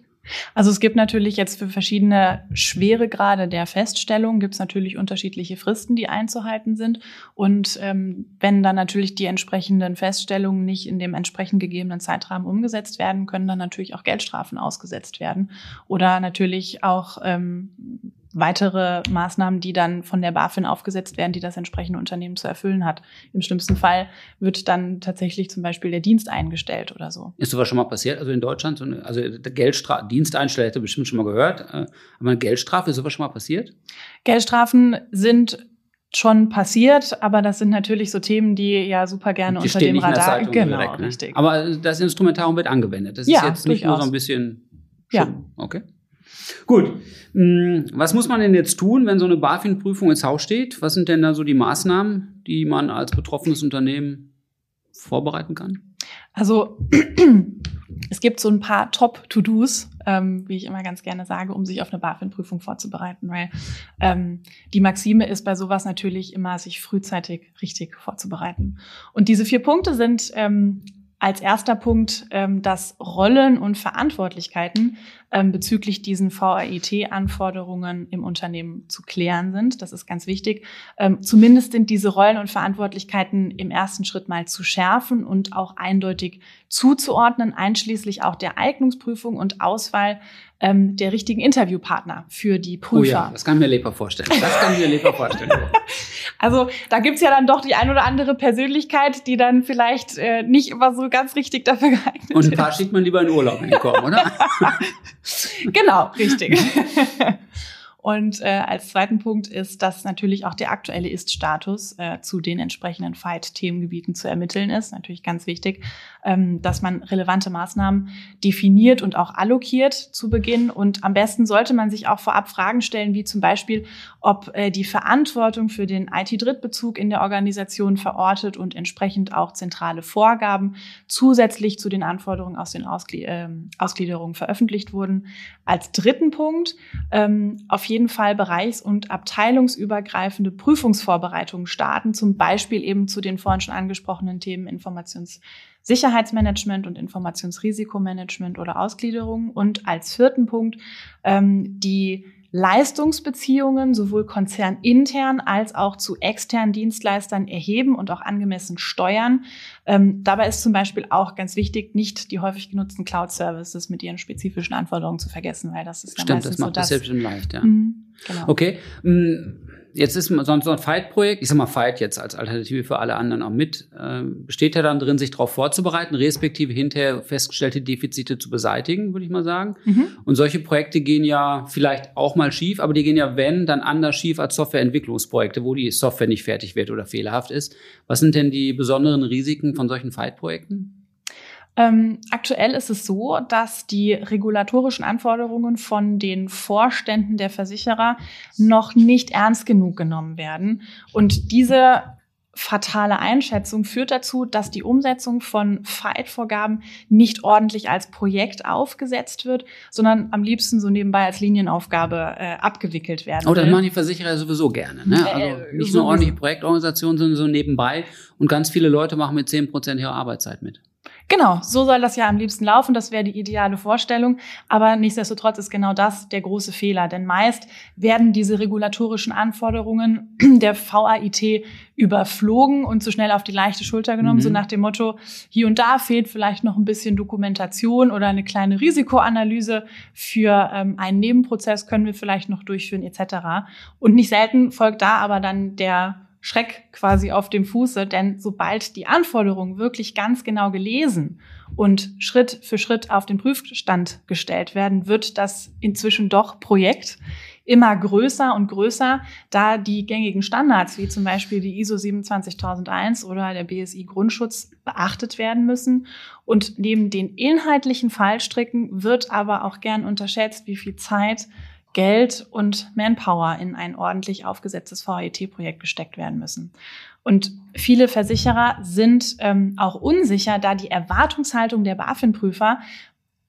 Also 0.54 0.70
es 0.70 0.80
gibt 0.80 0.96
natürlich 0.96 1.36
jetzt 1.36 1.58
für 1.58 1.68
verschiedene 1.68 2.44
Schweregrade 2.52 3.48
der 3.48 3.66
Feststellung 3.66 4.40
gibt 4.40 4.54
es 4.54 4.60
natürlich 4.60 4.96
unterschiedliche 4.96 5.56
Fristen, 5.56 5.96
die 5.96 6.08
einzuhalten 6.08 6.76
sind. 6.76 7.00
Und 7.34 7.78
ähm, 7.80 8.26
wenn 8.40 8.62
dann 8.62 8.76
natürlich 8.76 9.14
die 9.14 9.24
entsprechenden 9.24 9.96
Feststellungen 9.96 10.64
nicht 10.64 10.86
in 10.86 10.98
dem 10.98 11.14
entsprechend 11.14 11.60
gegebenen 11.60 12.00
Zeitrahmen 12.00 12.46
umgesetzt 12.46 12.98
werden, 12.98 13.26
können 13.26 13.48
dann 13.48 13.58
natürlich 13.58 13.94
auch 13.94 14.02
Geldstrafen 14.02 14.58
ausgesetzt 14.58 15.20
werden. 15.20 15.50
Oder 15.86 16.20
natürlich 16.20 16.84
auch 16.84 17.18
ähm, 17.24 17.70
weitere 18.34 19.02
Maßnahmen, 19.08 19.60
die 19.60 19.72
dann 19.72 20.02
von 20.02 20.20
der 20.20 20.32
BaFin 20.32 20.66
aufgesetzt 20.66 21.16
werden, 21.16 21.32
die 21.32 21.40
das 21.40 21.56
entsprechende 21.56 21.98
Unternehmen 21.98 22.36
zu 22.36 22.46
erfüllen 22.46 22.84
hat. 22.84 23.02
Im 23.32 23.40
schlimmsten 23.40 23.76
Fall 23.76 24.08
wird 24.38 24.68
dann 24.68 25.00
tatsächlich 25.00 25.50
zum 25.50 25.62
Beispiel 25.62 25.90
der 25.90 26.00
Dienst 26.00 26.28
eingestellt 26.28 26.92
oder 26.92 27.10
so. 27.10 27.32
Ist 27.38 27.50
sowas 27.50 27.68
schon 27.68 27.76
mal 27.76 27.84
passiert? 27.84 28.18
Also 28.18 28.30
in 28.30 28.40
Deutschland, 28.40 28.82
also 29.02 29.20
Geldstrafe, 29.42 30.06
Diensteinstellung 30.08 30.68
hätte 30.68 30.80
bestimmt 30.80 31.08
schon 31.08 31.16
mal 31.18 31.24
gehört, 31.24 31.60
äh, 31.72 31.86
aber 32.20 32.30
eine 32.30 32.38
Geldstrafe, 32.38 32.90
ist 32.90 32.96
sowas 32.96 33.12
schon 33.12 33.24
mal 33.24 33.32
passiert? 33.32 33.72
Geldstrafen 34.24 34.96
sind 35.10 35.66
schon 36.14 36.48
passiert, 36.48 37.22
aber 37.22 37.42
das 37.42 37.58
sind 37.58 37.68
natürlich 37.68 38.10
so 38.10 38.18
Themen, 38.18 38.54
die 38.54 38.72
ja 38.72 39.06
super 39.06 39.34
gerne 39.34 39.58
die 39.60 39.66
unter 39.66 39.78
dem 39.78 39.98
Radar. 39.98 40.42
genau, 40.44 40.78
direkt, 40.78 41.00
ne? 41.00 41.06
richtig. 41.06 41.36
Aber 41.36 41.76
das 41.76 42.00
Instrumentarium 42.00 42.56
wird 42.56 42.66
angewendet. 42.66 43.18
Das 43.18 43.26
ist 43.26 43.34
ja, 43.34 43.46
jetzt 43.46 43.66
nicht 43.66 43.84
durchaus. 43.84 43.98
nur 43.98 44.04
so 44.04 44.08
ein 44.08 44.12
bisschen. 44.12 44.68
Schön. 45.08 45.20
Ja. 45.20 45.34
Okay. 45.56 45.82
Gut. 46.66 46.92
Hm, 47.32 47.86
was 47.92 48.14
muss 48.14 48.28
man 48.28 48.40
denn 48.40 48.54
jetzt 48.54 48.76
tun, 48.76 49.06
wenn 49.06 49.18
so 49.18 49.24
eine 49.24 49.36
BaFin-Prüfung 49.36 50.10
ins 50.10 50.24
Haus 50.24 50.42
steht? 50.42 50.80
Was 50.82 50.94
sind 50.94 51.08
denn 51.08 51.22
da 51.22 51.34
so 51.34 51.44
die 51.44 51.54
Maßnahmen, 51.54 52.42
die 52.46 52.64
man 52.64 52.90
als 52.90 53.12
betroffenes 53.12 53.62
Unternehmen 53.62 54.34
vorbereiten 54.92 55.54
kann? 55.54 55.94
Also 56.32 56.78
es 58.10 58.20
gibt 58.20 58.40
so 58.40 58.48
ein 58.48 58.60
paar 58.60 58.90
Top-To-Dos, 58.90 59.90
ähm, 60.06 60.48
wie 60.48 60.56
ich 60.56 60.64
immer 60.64 60.82
ganz 60.82 61.02
gerne 61.02 61.26
sage, 61.26 61.52
um 61.52 61.66
sich 61.66 61.82
auf 61.82 61.92
eine 61.92 62.00
BaFin-Prüfung 62.00 62.60
vorzubereiten, 62.60 63.28
weil 63.28 63.50
ähm, 64.00 64.42
die 64.72 64.80
Maxime 64.80 65.26
ist 65.28 65.44
bei 65.44 65.54
sowas 65.54 65.84
natürlich 65.84 66.32
immer, 66.32 66.58
sich 66.58 66.80
frühzeitig 66.80 67.52
richtig 67.60 67.96
vorzubereiten. 67.96 68.78
Und 69.12 69.28
diese 69.28 69.44
vier 69.44 69.62
Punkte 69.62 69.94
sind 69.94 70.30
ähm, 70.34 70.82
als 71.18 71.40
erster 71.40 71.74
Punkt, 71.74 72.26
ähm, 72.30 72.62
dass 72.62 72.96
Rollen 73.00 73.58
und 73.58 73.76
Verantwortlichkeiten 73.76 74.96
ähm, 75.30 75.52
bezüglich 75.52 76.02
diesen 76.02 76.30
VAIT-Anforderungen 76.30 78.08
im 78.10 78.24
Unternehmen 78.24 78.88
zu 78.88 79.02
klären 79.02 79.52
sind. 79.52 79.82
Das 79.82 79.92
ist 79.92 80.06
ganz 80.06 80.26
wichtig. 80.26 80.64
Ähm, 80.96 81.22
zumindest 81.22 81.72
sind 81.72 81.90
diese 81.90 82.08
Rollen 82.08 82.38
und 82.38 82.50
Verantwortlichkeiten 82.50 83.50
im 83.50 83.70
ersten 83.70 84.04
Schritt 84.04 84.28
mal 84.28 84.46
zu 84.46 84.62
schärfen 84.62 85.24
und 85.24 85.52
auch 85.52 85.76
eindeutig 85.76 86.40
zuzuordnen, 86.68 87.52
einschließlich 87.52 88.22
auch 88.22 88.36
der 88.36 88.58
Eignungsprüfung 88.58 89.36
und 89.36 89.60
Auswahl 89.60 90.20
ähm, 90.60 90.96
der 90.96 91.12
richtigen 91.12 91.40
Interviewpartner 91.40 92.24
für 92.28 92.58
die 92.58 92.78
Prüfer. 92.78 93.00
Oh 93.00 93.04
ja, 93.04 93.30
das 93.32 93.44
kann 93.44 93.56
ich 93.56 93.60
mir 93.60 93.68
lieber 93.68 93.92
vorstellen. 93.92 94.28
Das 94.40 94.60
kann 94.60 94.72
ich 94.72 94.80
mir 94.80 94.88
lieber 94.88 95.14
vorstellen. 95.14 95.50
also 96.38 96.68
da 96.88 96.98
gibt's 96.98 97.20
ja 97.20 97.30
dann 97.30 97.46
doch 97.46 97.60
die 97.60 97.74
ein 97.74 97.90
oder 97.90 98.04
andere 98.04 98.34
Persönlichkeit, 98.34 99.26
die 99.26 99.36
dann 99.36 99.62
vielleicht 99.62 100.18
äh, 100.18 100.42
nicht 100.42 100.70
immer 100.70 100.94
so 100.94 101.08
ganz 101.08 101.36
richtig 101.36 101.64
dafür 101.64 101.90
geeignet 101.90 102.30
ist. 102.30 102.34
Und 102.34 102.46
ein 102.46 102.56
paar 102.56 102.72
schickt 102.72 102.92
man 102.92 103.04
lieber 103.04 103.22
in 103.22 103.30
Urlaub, 103.30 103.60
wenn 103.60 103.70
die 103.70 103.76
kommen, 103.76 104.04
oder? 104.04 104.32
genau, 105.64 106.06
richtig. 106.18 106.58
Und 108.00 108.40
äh, 108.40 108.62
als 108.64 108.88
zweiten 108.88 109.18
Punkt 109.18 109.48
ist, 109.48 109.82
dass 109.82 110.04
natürlich 110.04 110.46
auch 110.46 110.54
der 110.54 110.70
aktuelle 110.70 111.08
Ist-Status 111.08 111.96
äh, 111.98 112.20
zu 112.22 112.40
den 112.40 112.58
entsprechenden 112.58 113.14
Fight-Themengebieten 113.14 114.14
zu 114.14 114.28
ermitteln 114.28 114.70
ist. 114.70 114.92
Natürlich 114.92 115.22
ganz 115.22 115.46
wichtig, 115.46 115.84
dass 116.62 116.82
man 116.82 117.02
relevante 117.02 117.50
Maßnahmen 117.50 118.08
definiert 118.42 119.02
und 119.02 119.16
auch 119.16 119.34
allokiert 119.34 119.94
zu 119.94 120.30
Beginn. 120.30 120.70
Und 120.70 121.04
am 121.04 121.14
besten 121.14 121.46
sollte 121.46 121.74
man 121.74 121.90
sich 121.90 122.08
auch 122.08 122.20
vorab 122.20 122.48
Fragen 122.48 122.82
stellen, 122.82 123.14
wie 123.14 123.24
zum 123.24 123.40
Beispiel, 123.40 123.84
ob 124.20 124.50
äh, 124.54 124.70
die 124.70 124.84
Verantwortung 124.84 125.68
für 125.68 125.86
den 125.86 126.10
IT-Drittbezug 126.12 126.98
in 126.98 127.10
der 127.10 127.22
Organisation 127.22 127.96
verortet 127.96 128.56
und 128.56 128.74
entsprechend 128.74 129.32
auch 129.32 129.52
zentrale 129.52 130.02
Vorgaben 130.02 130.76
zusätzlich 131.06 131.78
zu 131.78 131.88
den 131.88 132.02
Anforderungen 132.02 132.56
aus 132.56 132.72
den 132.72 132.84
Ausgl 132.84 133.24
äh, 133.24 133.48
Ausgliederungen 133.78 134.34
veröffentlicht 134.34 134.92
wurden. 134.92 135.26
Als 135.64 135.92
dritten 135.92 136.30
Punkt 136.30 136.74
ähm, 137.10 137.56
auf 137.68 137.84
jeden 137.84 138.08
Fall 138.08 138.34
bereichs- 138.34 138.80
und 138.80 139.10
abteilungsübergreifende 139.10 140.50
Prüfungsvorbereitungen 140.50 141.66
starten, 141.66 142.14
zum 142.14 142.36
Beispiel 142.36 142.82
eben 142.82 143.08
zu 143.08 143.20
den 143.20 143.38
vorhin 143.38 143.60
schon 143.60 143.74
angesprochenen 143.74 144.40
Themen 144.40 144.66
Informationssicherheitsmanagement 145.88 146.86
und 146.86 146.98
Informationsrisikomanagement 146.98 148.58
oder 148.58 148.78
Ausgliederung. 148.78 149.50
Und 149.50 149.86
als 149.86 150.14
vierten 150.14 150.46
Punkt 150.46 150.76
ähm, 151.24 151.80
die 151.80 152.24
Leistungsbeziehungen 152.50 153.92
sowohl 153.92 154.24
konzernintern 154.24 155.40
als 155.40 155.74
auch 155.74 155.96
zu 155.96 156.16
externen 156.20 156.72
Dienstleistern 156.72 157.46
erheben 157.46 157.94
und 157.94 158.10
auch 158.10 158.22
angemessen 158.22 158.78
steuern. 158.78 159.44
Ähm, 159.84 160.24
dabei 160.24 160.48
ist 160.48 160.62
zum 160.62 160.72
Beispiel 160.72 161.06
auch 161.10 161.34
ganz 161.34 161.56
wichtig, 161.56 161.94
nicht 161.94 162.30
die 162.30 162.40
häufig 162.40 162.70
genutzten 162.70 163.04
Cloud-Services 163.04 163.90
mit 163.90 164.02
ihren 164.02 164.16
spezifischen 164.16 164.74
Anforderungen 164.74 165.18
zu 165.18 165.28
vergessen, 165.28 165.74
weil 165.74 165.84
das 165.84 166.04
ist 166.04 166.16
ja 166.16 166.22
Stimmt, 166.22 166.36
meistens 166.38 166.56
das 166.56 166.58
macht 166.58 166.74
so 166.74 166.80
das 166.80 166.88
das. 166.88 167.08
leicht, 167.08 167.52
ja. 167.52 167.62
Mhm, 167.62 168.07
genau. 168.26 168.44
Okay. 168.48 168.78
mm, 169.02 169.68
Jetzt 169.98 170.14
ist 170.14 170.26
so 170.26 170.52
ein 170.52 170.62
so 170.62 170.70
ein 170.70 170.78
Fight-Projekt, 170.78 171.42
ich 171.42 171.48
sag 171.48 171.56
mal 171.56 171.66
Fight 171.66 171.98
jetzt 171.98 172.20
als 172.20 172.36
Alternative 172.36 172.84
für 172.84 173.00
alle 173.00 173.16
anderen 173.16 173.42
auch 173.42 173.50
mit, 173.50 173.88
äh, 173.98 174.22
besteht 174.22 174.76
ja 174.76 174.82
dann 174.82 175.00
drin, 175.00 175.18
sich 175.18 175.32
darauf 175.32 175.50
vorzubereiten, 175.50 176.14
respektive 176.14 176.72
hinterher 176.72 177.20
festgestellte 177.22 177.80
Defizite 177.80 178.38
zu 178.38 178.48
beseitigen, 178.48 179.12
würde 179.12 179.24
ich 179.24 179.30
mal 179.30 179.42
sagen. 179.42 179.74
Mhm. 179.84 180.08
Und 180.24 180.36
solche 180.36 180.60
Projekte 180.60 181.00
gehen 181.00 181.24
ja 181.24 181.66
vielleicht 181.68 182.16
auch 182.16 182.36
mal 182.36 182.52
schief, 182.52 182.78
aber 182.78 182.92
die 182.92 183.02
gehen 183.02 183.16
ja, 183.16 183.36
wenn, 183.36 183.66
dann 183.66 183.80
anders 183.80 184.14
schief 184.14 184.38
als 184.38 184.54
Softwareentwicklungsprojekte, 184.54 185.64
wo 185.64 185.74
die 185.74 185.90
Software 185.90 186.28
nicht 186.28 186.44
fertig 186.44 186.76
wird 186.76 186.90
oder 186.92 187.04
fehlerhaft 187.04 187.50
ist. 187.50 187.74
Was 188.06 188.20
sind 188.20 188.36
denn 188.36 188.52
die 188.52 188.74
besonderen 188.74 189.24
Risiken 189.24 189.74
von 189.74 189.88
solchen 189.88 190.12
Fight-Projekten? 190.12 190.97
Ähm, 191.78 192.18
aktuell 192.32 192.72
ist 192.72 192.90
es 192.90 193.06
so, 193.06 193.38
dass 193.48 193.86
die 193.86 194.12
regulatorischen 194.12 195.04
Anforderungen 195.04 195.76
von 195.76 196.18
den 196.18 196.48
Vorständen 196.48 197.36
der 197.36 197.50
Versicherer 197.50 198.16
noch 198.56 198.96
nicht 198.96 199.30
ernst 199.30 199.64
genug 199.64 199.96
genommen 199.96 200.36
werden. 200.36 200.82
Und 201.12 201.52
diese 201.52 202.02
fatale 202.52 203.20
Einschätzung 203.20 203.84
führt 203.84 204.10
dazu, 204.10 204.44
dass 204.44 204.72
die 204.72 204.82
Umsetzung 204.82 205.40
von 205.40 205.84
Fight-Vorgaben 205.84 206.82
nicht 207.08 207.44
ordentlich 207.44 207.88
als 207.88 208.10
Projekt 208.10 208.64
aufgesetzt 208.66 209.46
wird, 209.46 209.64
sondern 209.92 210.28
am 210.32 210.42
liebsten 210.42 210.80
so 210.80 210.90
nebenbei 210.90 211.24
als 211.26 211.38
Linienaufgabe 211.38 212.34
äh, 212.36 212.54
abgewickelt 212.56 213.26
werden 213.26 213.46
Oh, 213.48 213.54
das 213.54 213.64
will. 213.64 213.70
machen 213.70 213.84
die 213.84 213.90
Versicherer 213.90 214.30
ja 214.30 214.36
sowieso 214.36 214.70
gerne. 214.70 215.06
Ne? 215.06 215.18
Äh, 215.18 215.52
Also 215.52 215.76
nicht 215.76 215.94
nur 215.94 216.04
ordentliche 216.06 216.32
Projektorganisationen, 216.32 217.16
sondern 217.18 217.36
so 217.36 217.46
nebenbei. 217.46 218.04
Und 218.38 218.48
ganz 218.48 218.70
viele 218.70 218.88
Leute 218.88 219.14
machen 219.14 219.36
mit 219.36 219.46
10% 219.46 219.96
ihrer 219.96 220.14
Arbeitszeit 220.14 220.60
mit. 220.60 220.80
Genau, 221.28 221.58
so 221.62 221.84
soll 221.84 222.00
das 222.00 222.16
ja 222.16 222.26
am 222.26 222.38
liebsten 222.38 222.64
laufen. 222.64 222.94
Das 222.94 223.10
wäre 223.10 223.22
die 223.22 223.38
ideale 223.38 223.76
Vorstellung. 223.76 224.38
Aber 224.68 224.96
nichtsdestotrotz 224.96 225.58
ist 225.58 225.68
genau 225.68 225.92
das 225.92 226.28
der 226.30 226.40
große 226.40 226.72
Fehler. 226.72 227.06
Denn 227.06 227.26
meist 227.26 227.68
werden 227.96 228.32
diese 228.32 228.58
regulatorischen 228.58 229.32
Anforderungen 229.32 230.38
der 230.40 230.74
VAIT 230.74 231.64
überflogen 231.96 232.84
und 232.84 233.02
zu 233.02 233.12
schnell 233.12 233.30
auf 233.30 233.44
die 233.44 233.52
leichte 233.52 233.84
Schulter 233.84 234.16
genommen. 234.16 234.36
Mhm. 234.36 234.42
So 234.42 234.50
nach 234.50 234.66
dem 234.66 234.80
Motto, 234.80 235.18
hier 235.50 235.66
und 235.66 235.78
da 235.78 235.98
fehlt 235.98 236.28
vielleicht 236.28 236.64
noch 236.64 236.78
ein 236.78 236.86
bisschen 236.86 237.14
Dokumentation 237.16 238.10
oder 238.10 238.28
eine 238.28 238.44
kleine 238.44 238.80
Risikoanalyse 238.80 239.84
für 240.14 240.70
ähm, 240.72 240.94
einen 240.98 241.20
Nebenprozess 241.20 241.86
können 241.86 242.06
wir 242.06 242.14
vielleicht 242.14 242.48
noch 242.48 242.62
durchführen 242.62 243.02
etc. 243.02 243.68
Und 243.98 244.14
nicht 244.14 244.30
selten 244.30 244.72
folgt 244.72 245.02
da 245.02 245.16
aber 245.16 245.40
dann 245.40 245.76
der 245.76 246.27
Schreck 246.40 246.84
quasi 246.92 247.32
auf 247.32 247.50
dem 247.50 247.64
Fuße, 247.64 248.06
denn 248.06 248.38
sobald 248.38 248.96
die 248.96 249.06
Anforderungen 249.06 249.78
wirklich 249.78 250.14
ganz 250.14 250.44
genau 250.44 250.70
gelesen 250.70 251.40
und 251.76 252.14
Schritt 252.18 252.60
für 252.62 252.78
Schritt 252.78 253.10
auf 253.10 253.26
den 253.26 253.38
Prüfstand 253.38 254.20
gestellt 254.26 254.74
werden, 254.74 255.06
wird 255.06 255.36
das 255.36 255.72
inzwischen 255.80 256.28
doch 256.28 256.60
Projekt 256.60 257.18
immer 257.68 257.94
größer 257.94 258.54
und 258.54 258.68
größer, 258.68 259.20
da 259.50 259.76
die 259.76 260.06
gängigen 260.06 260.40
Standards 260.40 260.96
wie 260.96 261.06
zum 261.06 261.22
Beispiel 261.22 261.60
die 261.60 261.78
ISO 261.78 261.98
27001 261.98 263.24
oder 263.24 263.52
der 263.52 263.64
BSI 263.64 264.04
Grundschutz 264.04 264.70
beachtet 264.86 265.36
werden 265.36 265.66
müssen. 265.66 266.06
Und 266.46 266.78
neben 266.78 267.10
den 267.10 267.34
inhaltlichen 267.34 268.08
Fallstricken 268.08 269.02
wird 269.02 269.30
aber 269.30 269.64
auch 269.64 269.80
gern 269.80 270.06
unterschätzt, 270.06 270.66
wie 270.66 270.76
viel 270.76 270.96
Zeit 270.96 271.46
Geld 271.92 272.46
und 272.50 272.90
Manpower 272.94 273.58
in 273.60 273.74
ein 273.74 273.96
ordentlich 273.96 274.44
aufgesetztes 274.44 275.06
VAET-Projekt 275.06 275.80
gesteckt 275.80 276.16
werden 276.16 276.38
müssen. 276.38 276.72
Und 277.22 277.52
viele 277.74 278.08
Versicherer 278.08 278.78
sind 278.82 279.36
ähm, 279.40 279.74
auch 279.76 279.94
unsicher, 279.96 280.58
da 280.58 280.74
die 280.74 280.90
Erwartungshaltung 280.90 281.84
der 281.84 281.94
BaFin-Prüfer 281.94 282.78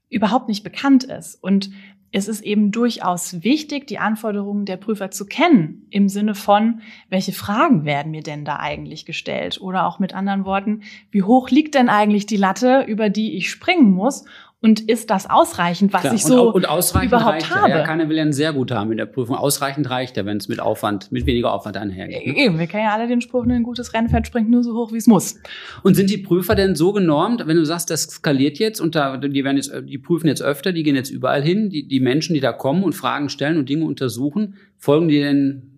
überhaupt 0.09 0.47
nicht 0.47 0.63
bekannt 0.63 1.03
ist. 1.03 1.35
Und 1.41 1.69
es 2.11 2.27
ist 2.27 2.41
eben 2.41 2.71
durchaus 2.71 3.43
wichtig, 3.43 3.85
die 3.85 3.99
Anforderungen 3.99 4.65
der 4.65 4.77
Prüfer 4.77 5.11
zu 5.11 5.25
kennen, 5.27 5.85
im 5.91 6.09
Sinne 6.09 6.33
von, 6.33 6.81
welche 7.09 7.33
Fragen 7.33 7.85
werden 7.85 8.11
mir 8.11 8.23
denn 8.23 8.45
da 8.45 8.57
eigentlich 8.57 9.05
gestellt? 9.05 9.61
Oder 9.61 9.85
auch 9.85 9.99
mit 9.99 10.15
anderen 10.15 10.43
Worten, 10.43 10.81
wie 11.11 11.21
hoch 11.21 11.49
liegt 11.49 11.75
denn 11.75 11.87
eigentlich 11.87 12.25
die 12.25 12.37
Latte, 12.37 12.83
über 12.87 13.09
die 13.09 13.37
ich 13.37 13.51
springen 13.51 13.91
muss? 13.91 14.25
Und 14.61 14.81
ist 14.89 15.09
das 15.09 15.29
ausreichend, 15.29 15.93
was 15.93 16.01
Klar, 16.01 16.13
ich 16.15 16.25
und, 16.25 16.31
so 16.31 16.53
und 16.53 16.67
ausreichend 16.67 17.11
überhaupt 17.11 17.35
reicht 17.35 17.55
habe? 17.55 17.69
Ja. 17.69 17.77
ja, 17.77 17.85
keiner 17.85 18.09
will 18.09 18.17
ja 18.17 18.23
einen 18.23 18.33
sehr 18.33 18.51
gut 18.51 18.71
haben 18.71 18.91
in 18.91 18.97
der 18.97 19.05
Prüfung. 19.05 19.37
Ausreichend 19.37 19.89
reicht 19.89 20.17
ja, 20.17 20.25
wenn 20.25 20.35
es 20.35 20.49
mit 20.49 20.59
Aufwand, 20.59 21.13
mit 21.13 21.25
weniger 21.25 21.53
Aufwand 21.53 21.77
einhergeht. 21.77 22.27
ne? 22.27 22.37
Eben, 22.37 22.59
wir 22.59 22.67
kennen 22.67 22.83
ja 22.83 22.93
alle 22.93 23.07
den 23.07 23.21
Spruch, 23.21 23.45
ein 23.45 23.63
gutes 23.63 23.93
Rennpferd 23.93 24.27
springt 24.27 24.49
nur 24.49 24.61
so 24.61 24.73
hoch, 24.73 24.91
wie 24.91 24.97
es 24.97 25.07
muss. 25.07 25.39
Und 25.83 25.95
sind 25.95 26.09
die 26.09 26.17
Prüfer 26.17 26.55
denn 26.55 26.75
so 26.75 26.91
genormt, 26.91 27.47
wenn 27.47 27.55
du 27.55 27.65
sagst, 27.65 27.89
das 27.89 28.03
skaliert 28.03 28.59
jetzt 28.59 28.81
und 28.81 28.95
da, 28.95 29.15
die 29.15 29.43
werden 29.45 29.55
jetzt, 29.55 29.71
die 29.85 29.97
prüfen 29.97 30.27
jetzt 30.27 30.41
öfter, 30.41 30.73
die 30.73 30.83
gehen 30.83 30.95
jetzt 30.95 31.09
überall 31.09 31.41
hin, 31.41 31.69
die, 31.69 31.87
die 31.87 32.01
Menschen, 32.01 32.33
die 32.33 32.41
da 32.41 32.51
kommen 32.51 32.83
und 32.83 32.91
Fragen 32.91 33.29
stellen 33.29 33.57
und 33.57 33.69
Dinge 33.69 33.85
untersuchen, 33.85 34.55
folgen 34.77 35.07
die 35.07 35.19
denn 35.19 35.69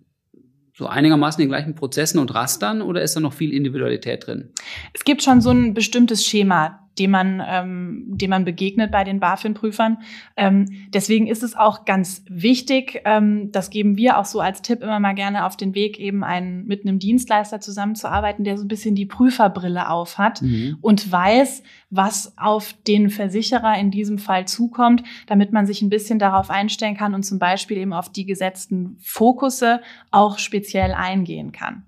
so 0.74 0.86
einigermaßen 0.86 1.40
den 1.40 1.48
gleichen 1.48 1.76
Prozessen 1.76 2.18
und 2.18 2.34
Rastern 2.34 2.82
oder 2.82 3.02
ist 3.02 3.14
da 3.14 3.20
noch 3.20 3.32
viel 3.32 3.52
Individualität 3.52 4.26
drin? 4.26 4.50
Es 4.92 5.04
gibt 5.04 5.22
schon 5.22 5.40
so 5.40 5.50
ein 5.50 5.74
bestimmtes 5.74 6.26
Schema, 6.26 6.88
dem 6.98 7.10
man, 7.10 7.42
ähm, 7.46 8.04
dem 8.08 8.30
man 8.30 8.44
begegnet 8.44 8.90
bei 8.90 9.04
den 9.04 9.20
BaFin-Prüfern. 9.20 9.98
Ähm, 10.36 10.66
deswegen 10.92 11.26
ist 11.26 11.42
es 11.42 11.56
auch 11.56 11.84
ganz 11.84 12.24
wichtig, 12.28 13.00
ähm, 13.04 13.50
das 13.52 13.70
geben 13.70 13.96
wir 13.96 14.18
auch 14.18 14.24
so 14.24 14.40
als 14.40 14.62
Tipp 14.62 14.82
immer 14.82 15.00
mal 15.00 15.14
gerne 15.14 15.46
auf 15.46 15.56
den 15.56 15.74
Weg, 15.74 15.98
eben 15.98 16.22
einen, 16.24 16.66
mit 16.66 16.86
einem 16.86 16.98
Dienstleister 16.98 17.60
zusammenzuarbeiten, 17.60 18.44
der 18.44 18.58
so 18.58 18.64
ein 18.64 18.68
bisschen 18.68 18.94
die 18.94 19.06
Prüferbrille 19.06 19.88
aufhat 19.88 20.42
Mhm. 20.42 20.78
und 20.80 21.10
weiß, 21.10 21.62
was 21.90 22.34
auf 22.36 22.74
den 22.86 23.10
Versicherer 23.10 23.78
in 23.78 23.90
diesem 23.90 24.18
Fall 24.18 24.46
zukommt, 24.46 25.02
damit 25.26 25.52
man 25.52 25.66
sich 25.66 25.82
ein 25.82 25.90
bisschen 25.90 26.18
darauf 26.18 26.50
einstellen 26.50 26.96
kann 26.96 27.14
und 27.14 27.22
zum 27.22 27.38
Beispiel 27.38 27.78
eben 27.78 27.92
auf 27.92 28.10
die 28.10 28.26
gesetzten 28.26 28.96
Fokusse 29.00 29.80
auch 30.10 30.38
speziell 30.38 30.92
eingehen 30.92 31.52
kann. 31.52 31.84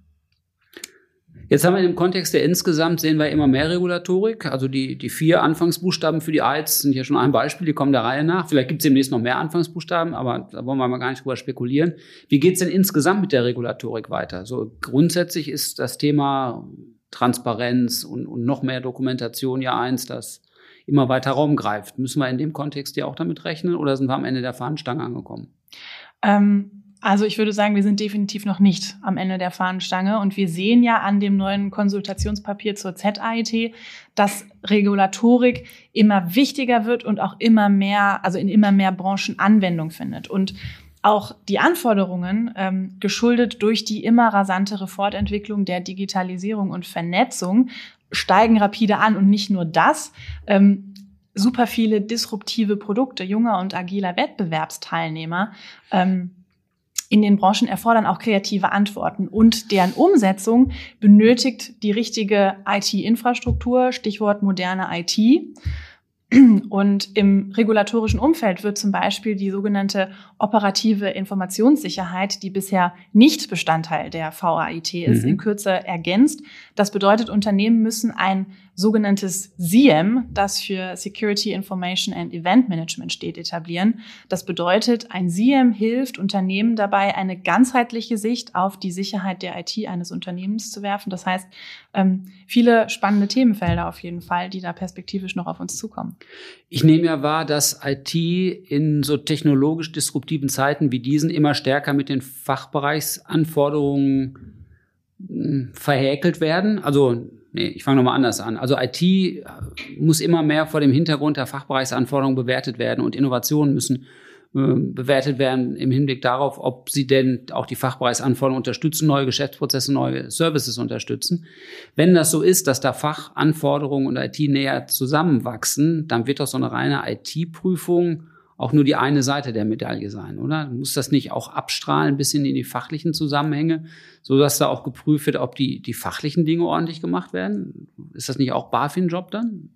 Jetzt 1.54 1.64
haben 1.64 1.76
wir 1.76 1.84
im 1.84 1.94
Kontext 1.94 2.34
der 2.34 2.42
insgesamt 2.42 2.98
sehen 2.98 3.16
wir 3.16 3.28
immer 3.28 3.46
mehr 3.46 3.70
Regulatorik. 3.70 4.46
Also 4.46 4.66
die, 4.66 4.98
die 4.98 5.08
vier 5.08 5.40
Anfangsbuchstaben 5.40 6.20
für 6.20 6.32
die 6.32 6.42
AIDS 6.42 6.80
sind 6.80 6.94
hier 6.94 7.04
schon 7.04 7.16
ein 7.16 7.30
Beispiel, 7.30 7.64
die 7.64 7.74
kommen 7.74 7.92
der 7.92 8.02
Reihe 8.02 8.24
nach. 8.24 8.48
Vielleicht 8.48 8.66
gibt 8.70 8.80
es 8.80 8.82
demnächst 8.82 9.12
noch 9.12 9.20
mehr 9.20 9.38
Anfangsbuchstaben, 9.38 10.14
aber 10.14 10.48
da 10.50 10.66
wollen 10.66 10.78
wir 10.78 10.88
mal 10.88 10.98
gar 10.98 11.10
nicht 11.10 11.22
drüber 11.22 11.36
spekulieren. 11.36 11.94
Wie 12.26 12.40
geht 12.40 12.54
es 12.54 12.58
denn 12.58 12.70
insgesamt 12.70 13.20
mit 13.20 13.30
der 13.30 13.44
Regulatorik 13.44 14.10
weiter? 14.10 14.46
So 14.46 14.76
grundsätzlich 14.80 15.48
ist 15.48 15.78
das 15.78 15.96
Thema 15.96 16.68
Transparenz 17.12 18.02
und, 18.02 18.26
und 18.26 18.44
noch 18.44 18.64
mehr 18.64 18.80
Dokumentation 18.80 19.62
ja 19.62 19.78
eins, 19.78 20.06
das 20.06 20.42
immer 20.86 21.08
weiter 21.08 21.30
Raum 21.30 21.54
greift. 21.54 22.00
Müssen 22.00 22.18
wir 22.18 22.28
in 22.28 22.38
dem 22.38 22.52
Kontext 22.52 22.96
ja 22.96 23.06
auch 23.06 23.14
damit 23.14 23.44
rechnen 23.44 23.76
oder 23.76 23.96
sind 23.96 24.08
wir 24.08 24.14
am 24.14 24.24
Ende 24.24 24.40
der 24.40 24.54
Fahnenstange 24.54 25.04
angekommen? 25.04 25.54
Ähm, 26.20 26.83
also 27.04 27.26
ich 27.26 27.36
würde 27.36 27.52
sagen, 27.52 27.76
wir 27.76 27.82
sind 27.82 28.00
definitiv 28.00 28.46
noch 28.46 28.60
nicht 28.60 28.96
am 29.02 29.18
Ende 29.18 29.36
der 29.36 29.50
Fahnenstange 29.50 30.20
und 30.20 30.38
wir 30.38 30.48
sehen 30.48 30.82
ja 30.82 31.00
an 31.00 31.20
dem 31.20 31.36
neuen 31.36 31.70
Konsultationspapier 31.70 32.76
zur 32.76 32.96
ZAIT, 32.96 33.74
dass 34.14 34.46
Regulatorik 34.64 35.66
immer 35.92 36.34
wichtiger 36.34 36.86
wird 36.86 37.04
und 37.04 37.20
auch 37.20 37.36
immer 37.40 37.68
mehr, 37.68 38.24
also 38.24 38.38
in 38.38 38.48
immer 38.48 38.72
mehr 38.72 38.90
Branchen 38.90 39.38
Anwendung 39.38 39.90
findet. 39.90 40.28
Und 40.28 40.54
auch 41.02 41.36
die 41.46 41.58
Anforderungen, 41.58 42.54
ähm, 42.56 42.96
geschuldet 43.00 43.62
durch 43.62 43.84
die 43.84 44.02
immer 44.02 44.28
rasantere 44.28 44.88
Fortentwicklung 44.88 45.66
der 45.66 45.80
Digitalisierung 45.80 46.70
und 46.70 46.86
Vernetzung, 46.86 47.68
steigen 48.12 48.56
rapide 48.56 48.96
an. 48.96 49.18
Und 49.18 49.28
nicht 49.28 49.50
nur 49.50 49.66
das, 49.66 50.14
ähm, 50.46 50.94
super 51.34 51.66
viele 51.66 52.00
disruptive 52.00 52.78
Produkte 52.78 53.24
junger 53.24 53.58
und 53.58 53.74
agiler 53.74 54.16
Wettbewerbsteilnehmer 54.16 55.52
ähm, 55.90 56.30
in 57.14 57.22
den 57.22 57.36
Branchen 57.36 57.68
erfordern 57.68 58.06
auch 58.06 58.18
kreative 58.18 58.72
Antworten 58.72 59.28
und 59.28 59.70
deren 59.70 59.92
Umsetzung 59.92 60.72
benötigt 60.98 61.80
die 61.84 61.92
richtige 61.92 62.56
IT-Infrastruktur, 62.66 63.92
Stichwort 63.92 64.42
moderne 64.42 64.88
IT. 64.90 65.16
Und 66.70 67.16
im 67.16 67.52
regulatorischen 67.52 68.18
Umfeld 68.18 68.64
wird 68.64 68.78
zum 68.78 68.90
Beispiel 68.90 69.36
die 69.36 69.50
sogenannte 69.50 70.10
operative 70.40 71.08
Informationssicherheit, 71.10 72.42
die 72.42 72.50
bisher 72.50 72.94
nicht 73.12 73.48
Bestandteil 73.48 74.10
der 74.10 74.32
VAIT 74.32 74.94
ist, 74.94 75.22
mhm. 75.22 75.28
in 75.28 75.36
Kürze 75.36 75.70
ergänzt. 75.70 76.42
Das 76.74 76.90
bedeutet, 76.90 77.30
Unternehmen 77.30 77.82
müssen 77.82 78.10
ein 78.10 78.46
sogenanntes 78.74 79.52
SIEM, 79.56 80.24
das 80.32 80.60
für 80.60 80.96
Security 80.96 81.52
Information 81.52 82.12
and 82.12 82.34
Event 82.34 82.68
Management 82.68 83.12
steht, 83.12 83.38
etablieren. 83.38 84.00
Das 84.28 84.44
bedeutet, 84.44 85.12
ein 85.12 85.30
SIEM 85.30 85.70
hilft 85.70 86.18
Unternehmen 86.18 86.74
dabei, 86.74 87.14
eine 87.14 87.38
ganzheitliche 87.38 88.18
Sicht 88.18 88.56
auf 88.56 88.76
die 88.76 88.90
Sicherheit 88.90 89.42
der 89.42 89.56
IT 89.56 89.78
eines 89.86 90.10
Unternehmens 90.10 90.72
zu 90.72 90.82
werfen. 90.82 91.10
Das 91.10 91.26
heißt, 91.26 91.46
ähm, 91.94 92.24
viele 92.48 92.90
spannende 92.90 93.28
Themenfelder 93.28 93.88
auf 93.88 94.00
jeden 94.00 94.20
Fall, 94.20 94.50
die 94.50 94.60
da 94.60 94.72
perspektivisch 94.72 95.36
noch 95.36 95.46
auf 95.46 95.60
uns 95.60 95.76
zukommen. 95.76 96.16
Ich 96.68 96.82
nehme 96.82 97.04
ja 97.04 97.22
wahr, 97.22 97.44
dass 97.44 97.78
IT 97.84 98.16
in 98.16 99.04
so 99.04 99.16
technologisch 99.16 99.92
disruptiven 99.92 100.48
Zeiten 100.48 100.90
wie 100.90 100.98
diesen 100.98 101.30
immer 101.30 101.54
stärker 101.54 101.92
mit 101.92 102.08
den 102.08 102.20
Fachbereichsanforderungen 102.20 104.53
verhäkelt 105.72 106.40
werden. 106.40 106.78
Also 106.82 107.30
nee, 107.52 107.68
ich 107.68 107.84
fange 107.84 107.96
nochmal 107.96 108.16
anders 108.16 108.40
an. 108.40 108.56
Also 108.56 108.76
IT 108.78 109.44
muss 109.98 110.20
immer 110.20 110.42
mehr 110.42 110.66
vor 110.66 110.80
dem 110.80 110.92
Hintergrund 110.92 111.36
der 111.36 111.46
Fachbereichsanforderungen 111.46 112.36
bewertet 112.36 112.78
werden 112.78 113.04
und 113.04 113.16
Innovationen 113.16 113.74
müssen 113.74 114.06
äh, 114.54 114.74
bewertet 114.76 115.38
werden 115.38 115.76
im 115.76 115.90
Hinblick 115.90 116.22
darauf, 116.22 116.58
ob 116.58 116.88
sie 116.88 117.06
denn 117.06 117.46
auch 117.50 117.66
die 117.66 117.74
Fachbereichsanforderungen 117.74 118.58
unterstützen, 118.58 119.06
neue 119.06 119.26
Geschäftsprozesse, 119.26 119.92
neue 119.92 120.30
Services 120.30 120.78
unterstützen. 120.78 121.46
Wenn 121.96 122.14
das 122.14 122.30
so 122.30 122.42
ist, 122.42 122.66
dass 122.68 122.80
da 122.80 122.92
Fachanforderungen 122.92 124.06
und 124.06 124.16
IT 124.16 124.38
näher 124.38 124.86
zusammenwachsen, 124.86 126.06
dann 126.06 126.26
wird 126.26 126.40
doch 126.40 126.46
so 126.46 126.56
eine 126.56 126.70
reine 126.70 127.02
IT-Prüfung 127.06 128.28
auch 128.56 128.72
nur 128.72 128.84
die 128.84 128.94
eine 128.94 129.22
Seite 129.22 129.52
der 129.52 129.64
Medaille 129.64 130.10
sein, 130.10 130.38
oder? 130.38 130.68
Muss 130.68 130.92
das 130.92 131.10
nicht 131.10 131.32
auch 131.32 131.48
abstrahlen 131.48 132.16
bis 132.16 132.34
in 132.34 132.44
die 132.44 132.64
fachlichen 132.64 133.12
Zusammenhänge, 133.12 133.84
so 134.22 134.38
dass 134.38 134.58
da 134.58 134.68
auch 134.68 134.84
geprüft 134.84 135.26
wird, 135.26 135.36
ob 135.36 135.56
die, 135.56 135.80
die 135.80 135.94
fachlichen 135.94 136.44
Dinge 136.44 136.64
ordentlich 136.64 137.00
gemacht 137.00 137.32
werden? 137.32 137.88
Ist 138.12 138.28
das 138.28 138.38
nicht 138.38 138.52
auch 138.52 138.70
BaFin-Job 138.70 139.30
dann? 139.30 139.70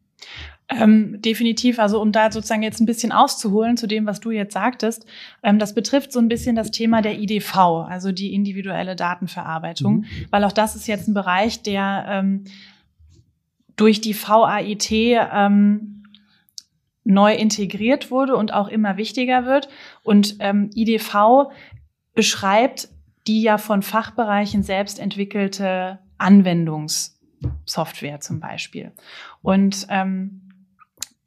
Ähm, 0.70 1.20
definitiv, 1.22 1.78
also 1.78 2.00
um 2.00 2.12
da 2.12 2.30
sozusagen 2.30 2.62
jetzt 2.62 2.80
ein 2.80 2.86
bisschen 2.86 3.10
auszuholen 3.10 3.78
zu 3.78 3.86
dem, 3.86 4.04
was 4.04 4.20
du 4.20 4.30
jetzt 4.30 4.52
sagtest, 4.52 5.06
ähm, 5.42 5.58
das 5.58 5.74
betrifft 5.74 6.12
so 6.12 6.18
ein 6.18 6.28
bisschen 6.28 6.56
das 6.56 6.70
Thema 6.70 7.00
der 7.00 7.18
IDV, 7.18 7.56
also 7.56 8.12
die 8.12 8.34
individuelle 8.34 8.94
Datenverarbeitung, 8.94 10.00
mhm. 10.00 10.04
weil 10.30 10.44
auch 10.44 10.52
das 10.52 10.76
ist 10.76 10.86
jetzt 10.86 11.08
ein 11.08 11.14
Bereich, 11.14 11.62
der 11.62 12.04
ähm, 12.08 12.44
durch 13.76 14.02
die 14.02 14.14
VAIT 14.14 14.90
ähm, 14.90 15.97
neu 17.08 17.34
integriert 17.34 18.10
wurde 18.10 18.36
und 18.36 18.52
auch 18.52 18.68
immer 18.68 18.98
wichtiger 18.98 19.46
wird. 19.46 19.70
Und 20.02 20.36
ähm, 20.40 20.68
IDV 20.74 21.50
beschreibt 22.14 22.90
die 23.26 23.40
ja 23.42 23.56
von 23.58 23.82
Fachbereichen 23.82 24.62
selbst 24.62 25.00
entwickelte 25.00 25.98
Anwendungssoftware 26.18 28.20
zum 28.20 28.40
Beispiel. 28.40 28.92
Und 29.40 29.86
ähm, 29.88 30.47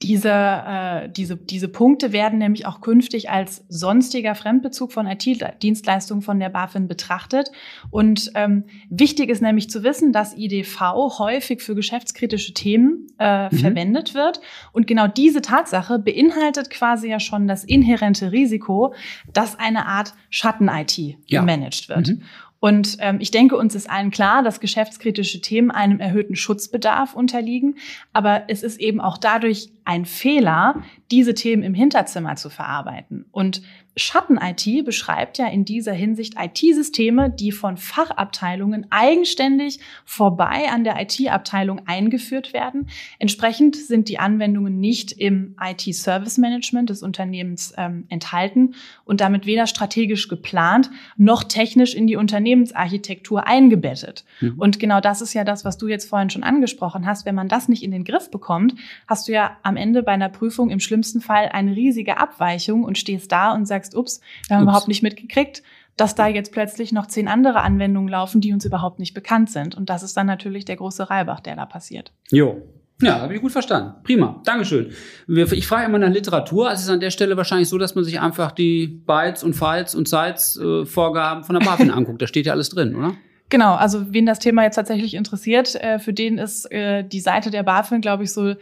diese, 0.04 0.30
äh, 0.30 1.10
diese, 1.10 1.38
diese 1.38 1.68
Punkte 1.68 2.12
werden 2.12 2.40
nämlich 2.40 2.66
auch 2.66 2.82
künftig 2.82 3.30
als 3.30 3.64
sonstiger 3.70 4.36
Fremdbezug 4.36 4.92
von 4.92 5.08
IT-Dienstleistungen 5.08 6.22
von 6.22 6.40
der 6.40 6.50
BaFin 6.50 6.88
betrachtet. 6.88 7.52
Und 7.90 8.32
ähm, 8.36 8.66
wichtig 8.90 9.30
ist 9.30 9.42
nämlich 9.42 9.70
zu 9.70 9.84
wissen, 9.84 10.12
dass 10.12 10.36
IDV 10.36 10.80
häufig 11.20 11.62
für 11.62 11.76
geschäftskritische 11.76 12.54
Themen 12.54 13.08
äh, 13.20 13.46
mhm. 13.46 13.58
verwendet 13.58 14.14
wird. 14.14 14.42
Und 14.72 14.88
genau 14.88 15.08
diese 15.08 15.42
Tatsache 15.42 16.00
beinhaltet 16.00 16.70
quasi 16.70 17.10
ja 17.10 17.20
schon 17.20 17.48
das 17.48 17.64
inhärente 17.64 18.32
Risiko, 18.32 18.94
dass 19.32 19.60
eine 19.60 19.86
Art 19.86 20.14
Schatten-IT 20.30 20.98
ja. 21.28 21.42
gemanagt 21.42 21.90
wird. 21.90 22.10
Mhm. 22.10 22.24
Und 22.62 22.98
ähm, 23.00 23.18
ich 23.20 23.32
denke, 23.32 23.58
uns 23.58 23.74
ist 23.74 23.90
allen 23.90 24.12
klar, 24.12 24.44
dass 24.44 24.60
geschäftskritische 24.60 25.42
Themen 25.42 25.72
einem 25.72 26.00
erhöhten 26.00 26.36
Schutzbedarf 26.36 27.16
unterliegen. 27.16 27.76
Aber 28.14 28.44
es 28.50 28.62
ist 28.62 28.80
eben 28.80 29.02
auch 29.02 29.18
dadurch 29.18 29.72
ein 29.84 30.06
Fehler, 30.06 30.76
diese 31.10 31.34
Themen 31.34 31.64
im 31.64 31.74
Hinterzimmer 31.74 32.36
zu 32.36 32.52
verarbeiten. 32.52 33.26
Und 33.32 33.64
Schatten-IT 33.98 34.86
beschreibt 34.86 35.38
ja 35.38 35.48
in 35.48 35.66
dieser 35.66 35.92
Hinsicht 35.92 36.36
IT-Systeme, 36.40 37.30
die 37.30 37.52
von 37.52 37.76
Fachabteilungen 37.76 38.88
eigenständig 38.90 39.80
vorbei 40.06 40.70
an 40.72 40.86
der 40.86 41.02
IT-Abteilung 41.02 41.82
eingeführt 41.88 42.54
werden. 42.54 42.88
Entsprechend 43.20 43.76
sind 43.76 44.08
die 44.08 44.18
Anwendungen 44.18 44.80
nicht 44.80 45.12
im 45.12 45.56
IT-Service-Management 45.62 46.90
des 46.90 47.04
Unternehmens 47.04 47.74
ähm, 47.78 48.06
enthalten 48.08 48.76
und 49.04 49.20
damit 49.20 49.46
weder 49.46 49.68
strategisch 49.68 50.30
geplant 50.30 50.90
noch 51.18 51.44
technisch 51.44 51.94
in 51.94 52.08
die 52.08 52.16
Unternehmensarchitektur 52.16 53.46
eingebettet. 53.46 54.24
Mhm. 54.40 54.58
Und 54.58 54.80
genau 54.80 55.02
das 55.02 55.22
ist 55.22 55.34
ja 55.34 55.44
das, 55.44 55.66
was 55.66 55.78
du 55.78 55.90
jetzt 55.90 56.08
vorhin 56.08 56.30
schon 56.30 56.44
angesprochen 56.44 57.06
hast. 57.06 57.26
Wenn 57.26 57.36
man 57.36 57.50
das 57.50 57.68
nicht 57.68 57.84
in 57.84 57.92
den 57.92 58.06
Griff 58.06 58.32
bekommt, 58.32 58.74
hast 59.08 59.28
du 59.28 59.34
ja 59.34 59.58
am 59.64 59.76
Ende 59.76 60.02
bei 60.02 60.14
einer 60.14 60.30
Prüfung 60.30 60.70
im 60.70 60.80
schlimmsten 60.80 61.20
Fall 61.20 61.50
eine 61.50 61.76
riesige 61.76 62.18
Abweichung 62.18 62.86
und 62.86 62.98
stehst 62.98 63.34
da 63.34 63.54
und 63.54 63.66
sagst, 63.66 63.81
sagst, 63.82 63.96
ups, 63.96 64.22
wir 64.48 64.56
haben 64.56 64.64
ups. 64.64 64.70
überhaupt 64.70 64.88
nicht 64.88 65.04
mitgekriegt, 65.04 65.64
dass 65.98 66.16
da 66.16 66.28
jetzt 66.28 66.52
plötzlich 66.52 66.92
noch 66.92 67.08
zehn 67.08 67.28
andere 67.28 67.62
Anwendungen 67.62 68.10
laufen, 68.10 68.42
die 68.42 68.54
uns 68.54 68.66
überhaupt 68.66 69.00
nicht 69.00 69.14
bekannt 69.14 69.50
sind. 69.50 69.76
Und 69.76 69.90
das 69.90 70.04
ist 70.04 70.16
dann 70.16 70.28
natürlich 70.28 70.66
der 70.66 70.78
große 70.78 71.10
Reibach, 71.10 71.40
der 71.40 71.56
da 71.56 71.66
passiert. 71.66 72.12
Jo. 72.32 72.62
Ja, 73.02 73.20
habe 73.22 73.34
ich 73.34 73.42
gut 73.42 73.52
verstanden. 73.52 73.96
Prima. 74.04 74.42
Dankeschön. 74.46 74.92
Ich 75.28 75.66
frage 75.66 75.88
immer 75.88 75.98
nach 75.98 76.12
Literatur. 76.12 76.72
Es 76.72 76.82
ist 76.82 76.90
an 76.90 77.00
der 77.00 77.10
Stelle 77.10 77.36
wahrscheinlich 77.36 77.68
so, 77.68 77.80
dass 77.80 77.96
man 77.96 78.04
sich 78.04 78.20
einfach 78.20 78.52
die 78.52 78.86
Bytes 78.88 79.44
und 79.44 79.56
Files 79.56 79.96
und 79.96 80.08
Sites 80.08 80.58
äh, 80.58 80.86
Vorgaben 80.86 81.44
von 81.44 81.58
der 81.58 81.66
BaFin 81.66 81.90
anguckt. 81.92 82.22
Da 82.22 82.28
steht 82.28 82.46
ja 82.46 82.54
alles 82.54 82.70
drin, 82.70 82.96
oder? 82.96 83.14
Genau, 83.50 83.76
also 83.76 84.14
wen 84.14 84.26
das 84.26 84.40
Thema 84.40 84.64
jetzt 84.64 84.76
tatsächlich 84.76 85.14
interessiert, 85.14 85.76
äh, 85.76 86.00
für 86.00 86.14
den 86.14 86.38
ist 86.38 86.72
äh, 86.72 87.04
die 87.04 87.20
Seite 87.20 87.52
der 87.52 87.64
BaFin, 87.64 88.02
glaube 88.02 88.24
ich, 88.24 88.32
so 88.32 88.54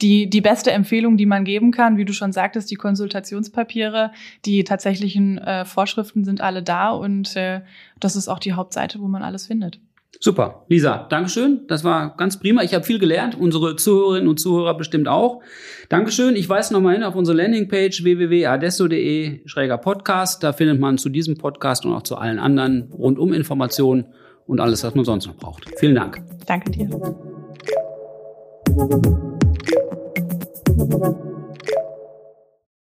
die, 0.00 0.28
die 0.28 0.40
beste 0.40 0.72
Empfehlung, 0.72 1.16
die 1.16 1.26
man 1.26 1.44
geben 1.44 1.70
kann, 1.70 1.96
wie 1.96 2.04
du 2.04 2.12
schon 2.12 2.32
sagtest, 2.32 2.70
die 2.70 2.76
Konsultationspapiere, 2.76 4.12
die 4.44 4.64
tatsächlichen 4.64 5.38
äh, 5.38 5.64
Vorschriften 5.64 6.24
sind 6.24 6.40
alle 6.40 6.62
da 6.62 6.90
und 6.90 7.36
äh, 7.36 7.60
das 8.00 8.16
ist 8.16 8.28
auch 8.28 8.38
die 8.38 8.54
Hauptseite, 8.54 9.00
wo 9.00 9.08
man 9.08 9.22
alles 9.22 9.46
findet. 9.46 9.78
Super, 10.20 10.64
Lisa, 10.68 11.06
Dankeschön. 11.08 11.62
Das 11.68 11.84
war 11.84 12.16
ganz 12.16 12.38
prima. 12.38 12.62
Ich 12.62 12.74
habe 12.74 12.84
viel 12.84 12.98
gelernt, 12.98 13.36
unsere 13.36 13.76
Zuhörerinnen 13.76 14.28
und 14.28 14.38
Zuhörer 14.38 14.74
bestimmt 14.76 15.08
auch. 15.08 15.40
Dankeschön. 15.88 16.36
Ich 16.36 16.48
weise 16.48 16.72
nochmal 16.72 16.94
hin 16.94 17.02
auf 17.02 17.14
unsere 17.16 17.36
Landingpage 17.36 18.04
www.adesso.de 18.04 19.40
schräger 19.46 19.78
Podcast. 19.78 20.44
Da 20.44 20.52
findet 20.52 20.78
man 20.78 20.98
zu 20.98 21.08
diesem 21.08 21.38
Podcast 21.38 21.84
und 21.86 21.92
auch 21.92 22.02
zu 22.02 22.16
allen 22.16 22.38
anderen 22.38 22.92
rundum 22.92 23.32
Informationen 23.32 24.06
und 24.46 24.60
alles, 24.60 24.84
was 24.84 24.94
man 24.94 25.04
sonst 25.04 25.26
noch 25.26 25.36
braucht. 25.36 25.68
Vielen 25.78 25.94
Dank. 25.94 26.22
Danke 26.46 26.70
dir. 26.70 26.90
Thank 30.90 31.24
you. 31.24 31.31